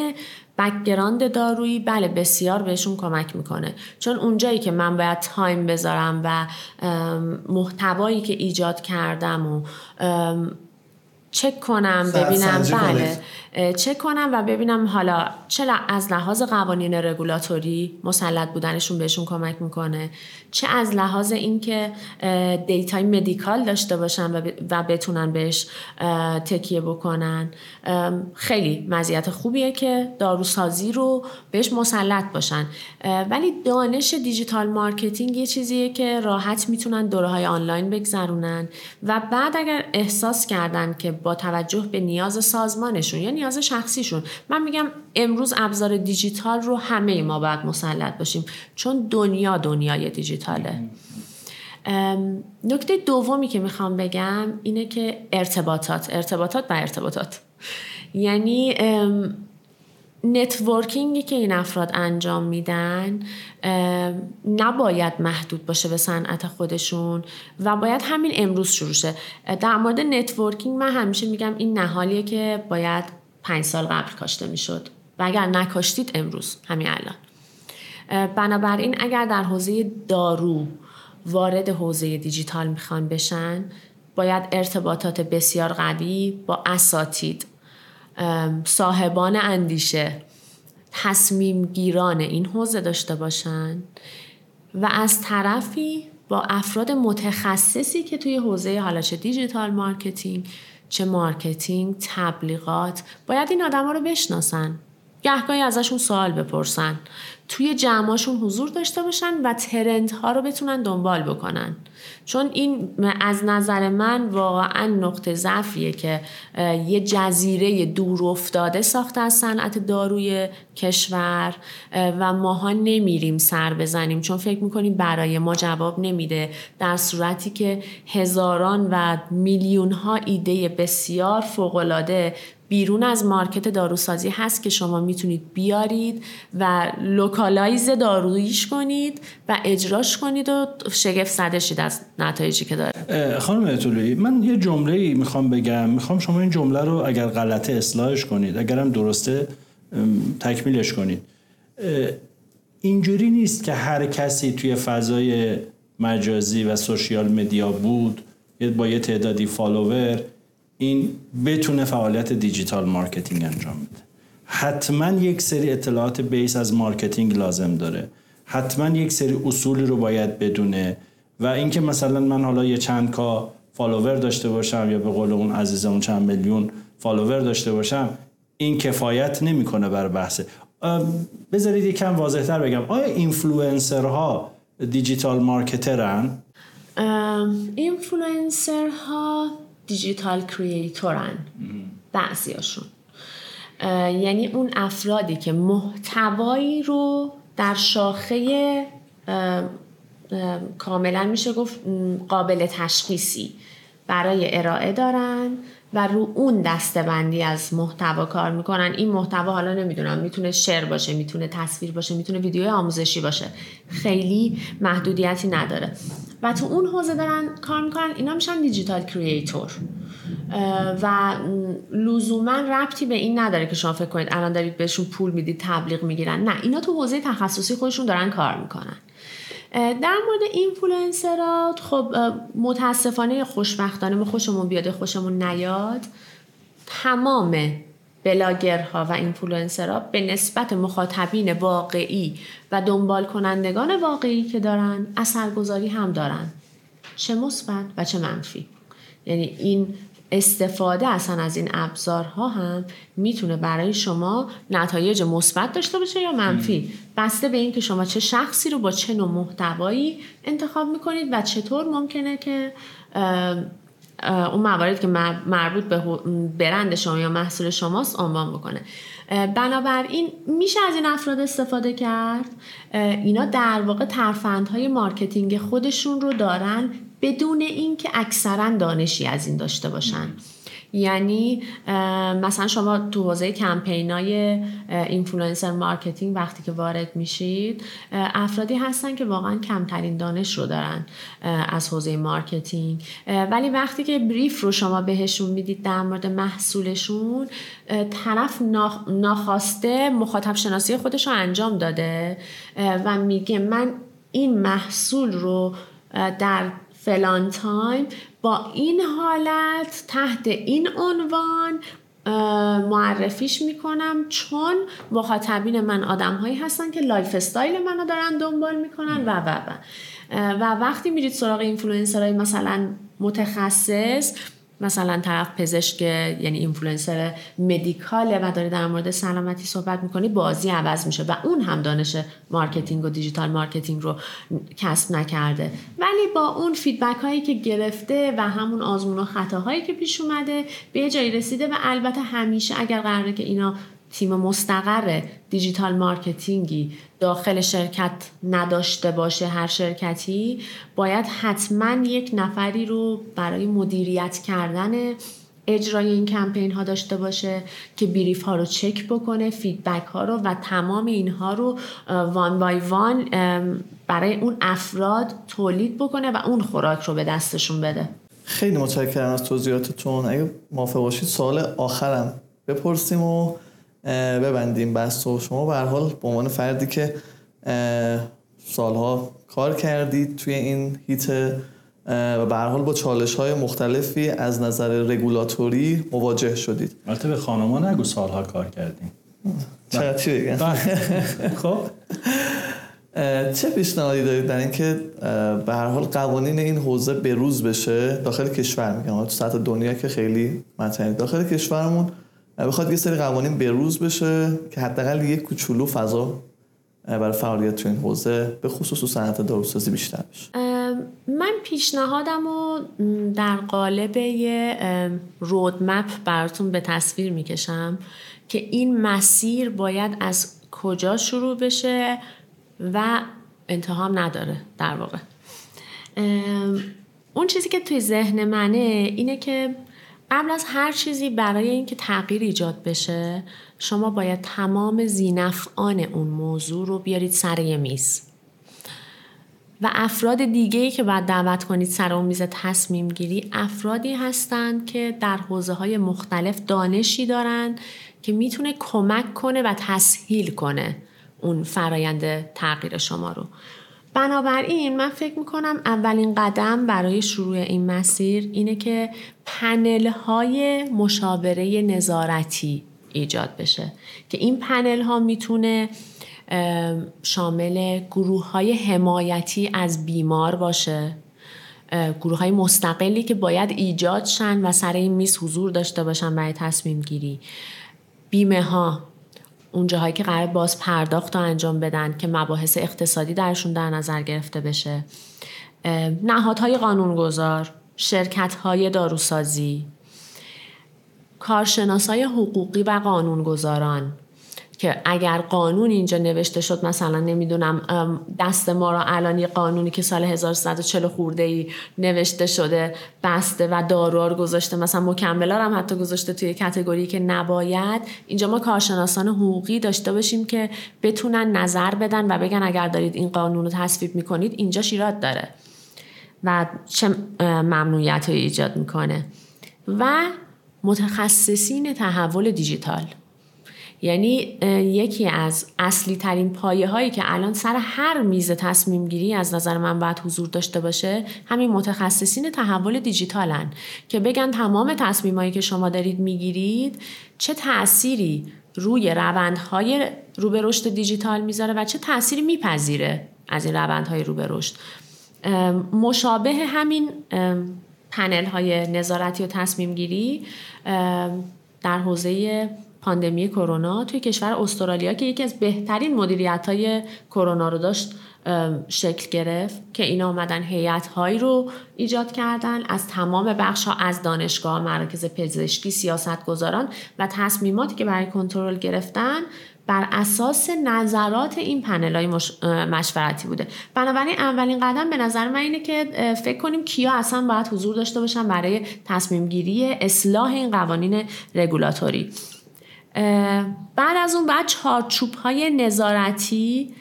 [0.58, 3.74] background دارویی بله بسیار بهشون کمک می‌کنه.
[3.98, 6.46] چون اونجایی که من باید تایم بذارم و
[7.48, 9.62] محتوایی که ایجاد کردم و
[11.30, 13.18] چک کنم ببینم بله.
[13.72, 20.10] چک کنم و ببینم حالا چه از لحاظ قوانین رگولاتوری مسلط بودنشون بهشون کمک می‌کنه؟
[20.50, 21.92] چه از لحاظ اینکه
[22.66, 25.66] data ی medical داشته باشن و بتونن بهش
[26.44, 27.50] تکیه بکنن؟
[28.34, 32.66] خیلی مزیت خوبیه که داروسازی رو بهش مسلط باشن.
[33.30, 38.68] ولی دانش digital marketing یه چیزیه که راحت می‌تونن دوره های آنلاین بگذرونن
[39.02, 44.22] و بعد اگر احساس کردن که با توجه به نیاز سازمانشون یا نیاز شخصیشون.
[44.48, 48.44] من میگم امروز ابزار دیجیتال رو همه ما باید مسلط باشیم
[48.74, 50.80] چون دنیا دنیای دیجیتاله.
[52.64, 57.40] نکته دومی که می‌خوام بگم اینه که ارتباطات ارتباطات و ارتباطات.
[58.14, 58.74] یعنی
[60.24, 63.20] networking ی که این افراد انجام میدن
[64.44, 67.24] نباید محدود باشه به صنعت خودشون
[67.60, 69.14] و باید همین امروز شروع شه.
[69.60, 73.04] در مورد networking من همیشه میگم این نهالیه که باید
[73.42, 74.88] پنج سال قبل کاشته می‌شد
[75.18, 77.14] و اگر نکاشتید امروز همین الان.
[78.34, 80.66] بنابراین اگر در حوزه دارو
[81.26, 83.64] وارد حوزه دیجیتال می‌خوان بشن
[84.16, 87.46] باید ارتباطات بسیار قوی با اساتید
[88.64, 90.22] صاحبان اندیشه
[90.92, 93.82] تصمیم گیران این حوزه داشته باشن
[94.74, 100.48] و از طرفی با افراد متخصصی که توی حوزه حالا چه digital marketing
[100.88, 104.78] چه marketing تبلیغات باید این آدم رو بشناسن
[105.22, 107.00] گهگاهی ازشون سوال بپرسن.
[107.48, 111.76] توی جمعاشون حضور داشته باشن و trend ها رو بتونن دنبال بکنن.
[112.24, 112.88] چون این
[113.20, 116.20] از نظر من واقعا نقطه ضعفیه که
[116.86, 121.54] یه جزیره دور افتاده ساخته از صنعت داروی کشور
[121.94, 124.20] و ماها نمیریم سر بزنیم.
[124.20, 126.50] چون فکر می‌کنیم برای ما جواب نمیده.
[126.78, 132.34] در صورتی که هزاران و میلیون ها ایده بسیار فوقالعاده
[132.68, 136.22] بیرون از market داروسازی هست که شما می‌تونید بیارید
[136.58, 143.38] و localize دارویش کنید و اجراش کنید و شگفت زده شید از نتایجی که داره.
[143.38, 145.90] خانم اطولوی من یه جمله می‌خوام بگم.
[145.90, 149.48] می‌خوام شما این جمله رو اگر غلطه اصلاحش کنید اگرم درسته
[150.40, 151.22] تکمیلش کنید.
[152.80, 155.56] اینجوری نیست که هر کسی توی فضای
[156.00, 158.20] مجازی و social media بود
[158.76, 160.20] با یه تعدادی follower
[160.78, 161.10] این
[161.44, 164.02] بتونه فعالیت digital marketing انجام بده.
[164.44, 168.08] حتما یک سری اطلاعات base از marketing لازم داره.
[168.44, 170.96] حتما یک سری اصولی رو باید بدونه
[171.40, 175.52] و اینکه مثلا من حالا یه چند K follower داشته باشم یا به قول اون
[175.52, 178.08] عزیزمون چند میلیون follower داشته باشم
[178.56, 180.46] این کفایت نمی‌کنه بر بحثه
[181.52, 182.82] بذارید یکم واضحتر بگم.
[182.88, 184.50] آیا influencer
[184.90, 186.30] ها digital marketer ن؟
[187.76, 189.46] influencer
[189.88, 191.38] ها digital creator ن
[192.12, 192.84] بعضیاشون.
[194.22, 198.86] یعنی اون افرادی که محتوایی رو در شاخه
[200.78, 201.80] کاملا میشه گفت
[202.28, 203.54] قابل تشخیصی
[204.06, 205.50] برای ارائه دارن.
[205.94, 208.94] و رو اون دسته بندی از محتوا کار می‌کنن.
[208.96, 213.46] این محتوا حالا نمی‌دونم می‌تونه شعر باشه می‌تونه تصویر باشه می‌تونه ویدیو آموزشی باشه.
[213.88, 215.92] خیلی محدودیتی نداره.
[216.42, 218.10] و تو اون حوزه دارن کار می‌کنن.
[218.16, 219.72] اینا میشن دیجیتال کریئتور
[221.02, 221.34] و
[221.92, 226.02] لزوما ربطی به این نداره که شما فکر کنید الان دارید بهشون پول می‌دید تبلیغ
[226.02, 226.44] می‌گیرن.
[226.44, 228.96] نه اینا تو حوزه تخصصی خودشون دارن کار می‌کنن.
[229.72, 232.14] در مورد اینفلوئنسرات خب
[232.54, 236.00] متاسفانه خوشبختانه ما خوشمون بیاده خوشمون نیاد
[236.86, 237.72] تمام
[238.24, 242.38] بلاگرها و اینفلوئنسرها به نسبت مخاطبین واقعی
[242.72, 246.52] و دنبال کنندگان واقعی که دارن اثرگذاری هم دارن.
[247.16, 248.66] چه مثبت و چه منفی.
[249.26, 249.94] یعنی این
[250.32, 252.84] استفاده اصلا از این ابزارها هم
[253.16, 256.92] می‌تونه برای شما نتایج مثبت داشته باشه یا منفی.
[257.16, 261.84] بسته به اینکه شما چه شخصی رو با چه نوع محتوایی انتخاب می‌کنید و چطور
[261.84, 262.72] ممکنه که
[264.52, 265.06] اون موارد که
[265.46, 266.02] مربوط به
[266.58, 268.80] برند شما یا محصول شماست عنوان بکنه.
[269.54, 272.50] بنابراین میشه از این افراد استفاده کرد؟
[272.94, 276.90] اینا در واقع ترفندهای marketing خودشون رو دارن
[277.22, 280.28] بدون اینکه اکثرا دانشی از این داشته باشن.
[280.92, 281.62] یعنی
[282.42, 289.24] مثلا شما تو حوزه campaign ای influencer marketing وقتی که وارد میشید افرادی هستن که
[289.24, 291.06] واقعا کمترین دانش رو دارن
[291.68, 297.48] از حوزه marketing ولی وقتی که brief رو شما بهشون می‌دید در مورد محصولشون
[298.24, 298.62] طرف
[299.08, 302.38] ناخواسته مخاطب شناسی خودش رو انجام داده
[302.76, 303.94] و میگه من
[304.32, 305.74] این محصول رو
[306.38, 308.06] در فلان time.
[308.42, 311.80] با این حالت تحت این عنوان
[312.88, 314.74] معرفیش می‌کنم چون
[315.12, 319.78] مخاطبین من آدم هایی هستن که lifestyle منو دارن دنبال می‌کنن و و و.
[320.60, 322.88] و وقتی میرید سراغ اینفلوئنسرهای مثلا
[323.20, 324.34] متخصص
[324.80, 330.70] مثلا طرف پزشک یعنی influencer medical ه و داره در مورد سلامتی صحبت می‌کنه بازی
[330.70, 332.16] عوض میشه و اون هم دانش
[332.50, 334.16] marketing و digital marketing رو
[334.76, 335.70] کسب نکرده.
[335.98, 340.64] ولی با اون feedback هایی که گرفته و همون آزمون و خطاهایی که پیش اومده
[340.92, 343.74] به جایی رسیده و البته همیشه اگر قراره که اینا
[344.10, 350.60] تیم مستقر دیجیتال مارکتینگی داخل شرکت نداشته باشه هر شرکتی
[350.96, 355.14] باید حتما یک نفری رو برای مدیریت کردن
[355.66, 357.62] اجرای این کمپین ها داشته باشه
[357.96, 361.78] که brief ها رو چک بکنه feedback ها رو و تمام اینها رو
[362.08, 363.24] one by one
[364.06, 368.08] برای اون افراد تولید بکنه و اون خوراک رو به دستشون بده.
[368.44, 370.26] خیلی متشکرم از توضیحاتتون.
[370.26, 372.34] اگه موافق باشید سوال آخرم
[372.68, 373.54] بپرسیم و
[374.42, 377.14] ببندیم بحث و شما به حال به عنوان فردی که
[378.64, 381.30] سالها کار کردید توی این هیت
[382.08, 386.96] و به حال با چالش های مختلفی از نظر رگولاتوری مواجه شدید.
[387.06, 389.12] البته به خانما نگو سالها کار کردیم.
[389.92, 390.76] چرا چی بگم بله.
[391.62, 391.78] خب.
[393.52, 395.00] چه پیشنهادی دارید در اینکه
[395.66, 399.24] به هر حال قوانین این حوزه بروز بشه؟ داخل کشور میگم.
[399.24, 402.10] تو سطح دنیا که خیلی مطرحه داخل کشورمون
[402.66, 406.42] بخواد یه سری قوانین بروز بشه که حداقل یک کوچولو فضا
[407.04, 410.50] برای فعالیت تو این حوزه به خصوص صنعت داروسازی بیشتر بشه.
[411.28, 412.80] من پیشنهادم رو
[413.34, 414.76] در قالب یه
[415.40, 417.98] رودمپ براتون به تصویر می‌کشم
[418.48, 422.18] که این مسیر باید از کجا شروع بشه
[422.92, 423.20] و
[423.68, 425.18] انتها نداره در واقع.
[427.34, 428.78] اون چیزی که توی ذهن منه
[429.16, 429.74] اینه که
[430.30, 433.42] قبل از هر چیزی برای اینکه تغییر ایجاد بشه
[433.78, 438.22] شما باید تمام زینفعان اون موضوع رو بیارید سر یه میز.
[439.82, 444.86] و افراد دیگه ای که باید دعوت کنید سر اون میز تصمیم گیری افرادی هستند
[444.86, 447.76] که در حوزه های مختلف دانشی دارن
[448.22, 450.96] که می‌تونه کمک کنه و تسهیل کنه
[451.40, 453.46] اون فرایند تغییر شما رو.
[454.14, 459.10] بنابراین من فکر می‌کنم اولین قدم برای شروع این مسیر اینه که
[459.46, 463.92] پنل های مشاوره نظارتی ایجاد بشه.
[464.28, 465.88] که این پنل ها می‌تونه
[467.22, 471.16] شامل گروه های حمایتی از بیمار باشه
[472.20, 476.52] گروه های مستقلی که باید ایجاد شن و سر این میز حضور داشته باشن برای
[476.52, 477.40] تصمیم گیری
[478.30, 479.07] بیمه ها
[479.72, 484.22] اون جاهایی که قرار باز پرداخت رو انجام بدن که مباحث اقتصادی درشون در نظر
[484.22, 485.04] گرفته بشه.
[486.22, 489.86] نهادهای قانونگذار شرکت های داروسازی
[491.38, 494.12] کارشناسای حقوقی و قانونگذاران.
[494.78, 497.80] که اگر قانون اینجا نوشته شد مثلا نمی‌دونم
[498.38, 503.82] دست ما را الان یه قانونی که سال 1140 خورده ای نوشته شده بسته و
[503.88, 508.02] داروار گذاشته مثلا مکملار هم حتی گذاشته توی کتگوری که نباید.
[508.26, 510.70] اینجا ما کارشناسان حقوقی داشته باشیم که
[511.02, 515.48] بتونن نظر بدن و بگن اگر دارید این قانون رو تصویب می‌کنید اینجا شیرات داره
[516.44, 517.08] و چه
[517.40, 519.24] ممنوعیت ایجاد می‌کنه.
[519.88, 520.26] و
[520.84, 523.02] متخصصین تحول دیجیتال.
[524.02, 524.58] یعنی
[524.92, 529.78] یکی از اصلی ترین پایه هایی که الان سر هر میز تصمیم گیری از نظر
[529.78, 533.70] من باید حضور داشته باشه همین متخصصین تحول دیجیتالن
[534.08, 537.02] که بگن تمام تصمیم هایی که شما دارید می‌گیرید
[537.38, 543.74] چه تأثیری روی روندهای رو به رشد دیجیتال می‌ذاره و چه تأثیری میپذیره از این
[543.74, 544.74] روندهای رو به رشد
[545.92, 547.10] مشابه همین
[548.10, 550.46] پنل های نظارتی و تصمیم گیری
[551.82, 552.68] در حوزه
[553.08, 558.14] پاندمی کرونا توی کشور استرالیا که یکی از بهترین مدیریت های کرونا رو داشت
[558.88, 564.22] شکل گرفت که اینا آمدن هیئت هایی رو ایجاد کردن از تمام بخش ها از
[564.22, 566.88] دانشگاه مراکز پزشکی سیاست گذاران
[567.18, 569.40] و تصمیماتی که برای کنترل گرفتن
[569.86, 572.26] بر اساس نظرات این پنل های
[572.86, 573.66] مشورتی بوده.
[573.94, 576.04] بنابراین اولین قدم به نظر من اینه که
[576.44, 582.30] فکر کنیم کیا اصلا باید حضور داشته باشن برای تصمیم گیری اصلاح این قوانین رگولاتوری.
[583.96, 586.94] بعد از اون بعد چارچوب های نظارتی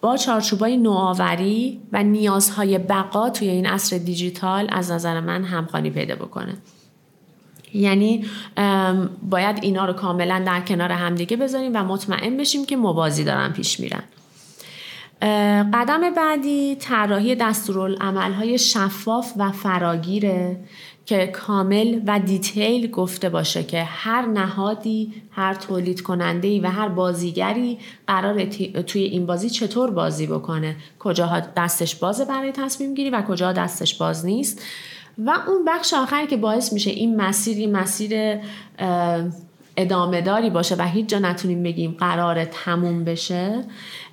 [0.00, 5.90] با چارچوب های نوآوری و نیازهای بقا توی این عصر دیجیتال از نظر من همخوانی
[5.90, 6.56] پیدا بکنه.
[7.74, 8.24] یعنی
[9.22, 13.80] باید اینا رو کاملا در کنار همدیگه بذاریم و مطمئن بشیم که موازی دارن پیش
[13.80, 14.02] میرن.
[15.72, 17.36] قدم بعدی طراحی
[18.38, 20.56] های شفاف و فراگیره
[21.06, 27.78] که کامل و دیتیل گفته باشه که هر نهادی هر تولید کننده و هر بازیگری
[28.06, 28.44] قرار
[28.86, 30.76] توی این بازی چطور بازی بکنه.
[30.98, 34.62] کجاها دستش بازه برای تصمیم گیری و کجا دستش باز نیست.
[35.18, 38.40] و اون بخش آخری که باعث میشه این مسیر مسیر
[39.76, 43.64] ادامه داری باشه و هیچ جا نتونیم بگیم قرار تموم بشه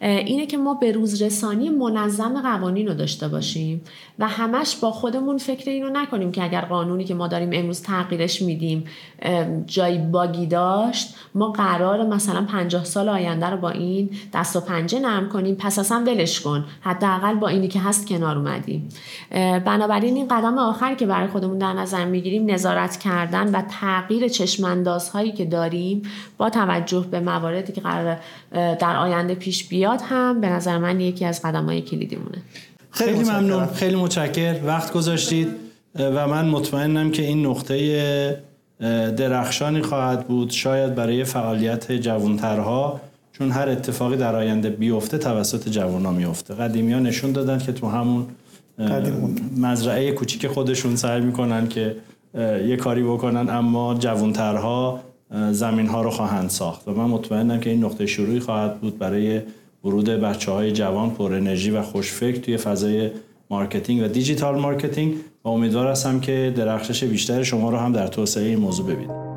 [0.01, 3.81] اینه که ما به روز رسانی منظم قوانین رو داشته باشیم
[4.19, 8.41] و همش با خودمون فکر اینو نکنیم که اگر قانونی که ما داریم امروز تغییرش
[8.41, 8.83] میدیم
[9.65, 14.99] جای باگی داشت ما قرار مثلا 50 سال آینده رو با این دست و پنجه
[14.99, 18.89] نرم کنیم پس اصلا ولش کن حداقل با اینی که هست کنار اومدیم.
[19.65, 25.31] بنابراین این قدم آخری که برای خودمون در نظر می‌گیریم نظارت کردن و تغییر چشماندازهایی
[25.31, 26.01] که داریم
[26.37, 28.17] با توجه به مواردی که قرار
[28.75, 32.41] در آینده پیش بیاد هم به نظر من یکی از قدم های کلیدی مونه
[32.91, 33.65] خیلی, خیلی ممنون.
[33.65, 34.55] خیلی متشکر.
[34.65, 35.47] وقت گذاشتید
[35.99, 38.41] و من مطمئنم که این نقطه
[39.17, 43.01] درخشانی خواهد بود شاید برای فعالیت جوانترها
[43.33, 46.53] چون هر اتفاقی در آینده بیفته توسط جوان میفته.
[46.53, 48.27] قدیمی ها نشون دادن که تو همون
[49.57, 51.95] مزرعه کوچیک خودشون سعی می‌کنن که
[52.67, 54.99] یه کاری بکنن اما جوانترها
[55.51, 56.87] زمین ها رو خواهند ساخت.
[56.87, 59.41] و من مطمئنم که این نقطه شروعی خواهد بود برای
[59.83, 63.11] ورود بچه های جوان پر انرژی و خوشفکر توی فضای
[63.49, 65.13] مارکتینگ و دیجیتال مارکتینگ.
[65.43, 69.30] و امیدوار هستم که درخشش بیشتر شما رو هم در توسعه این موضوع ببینید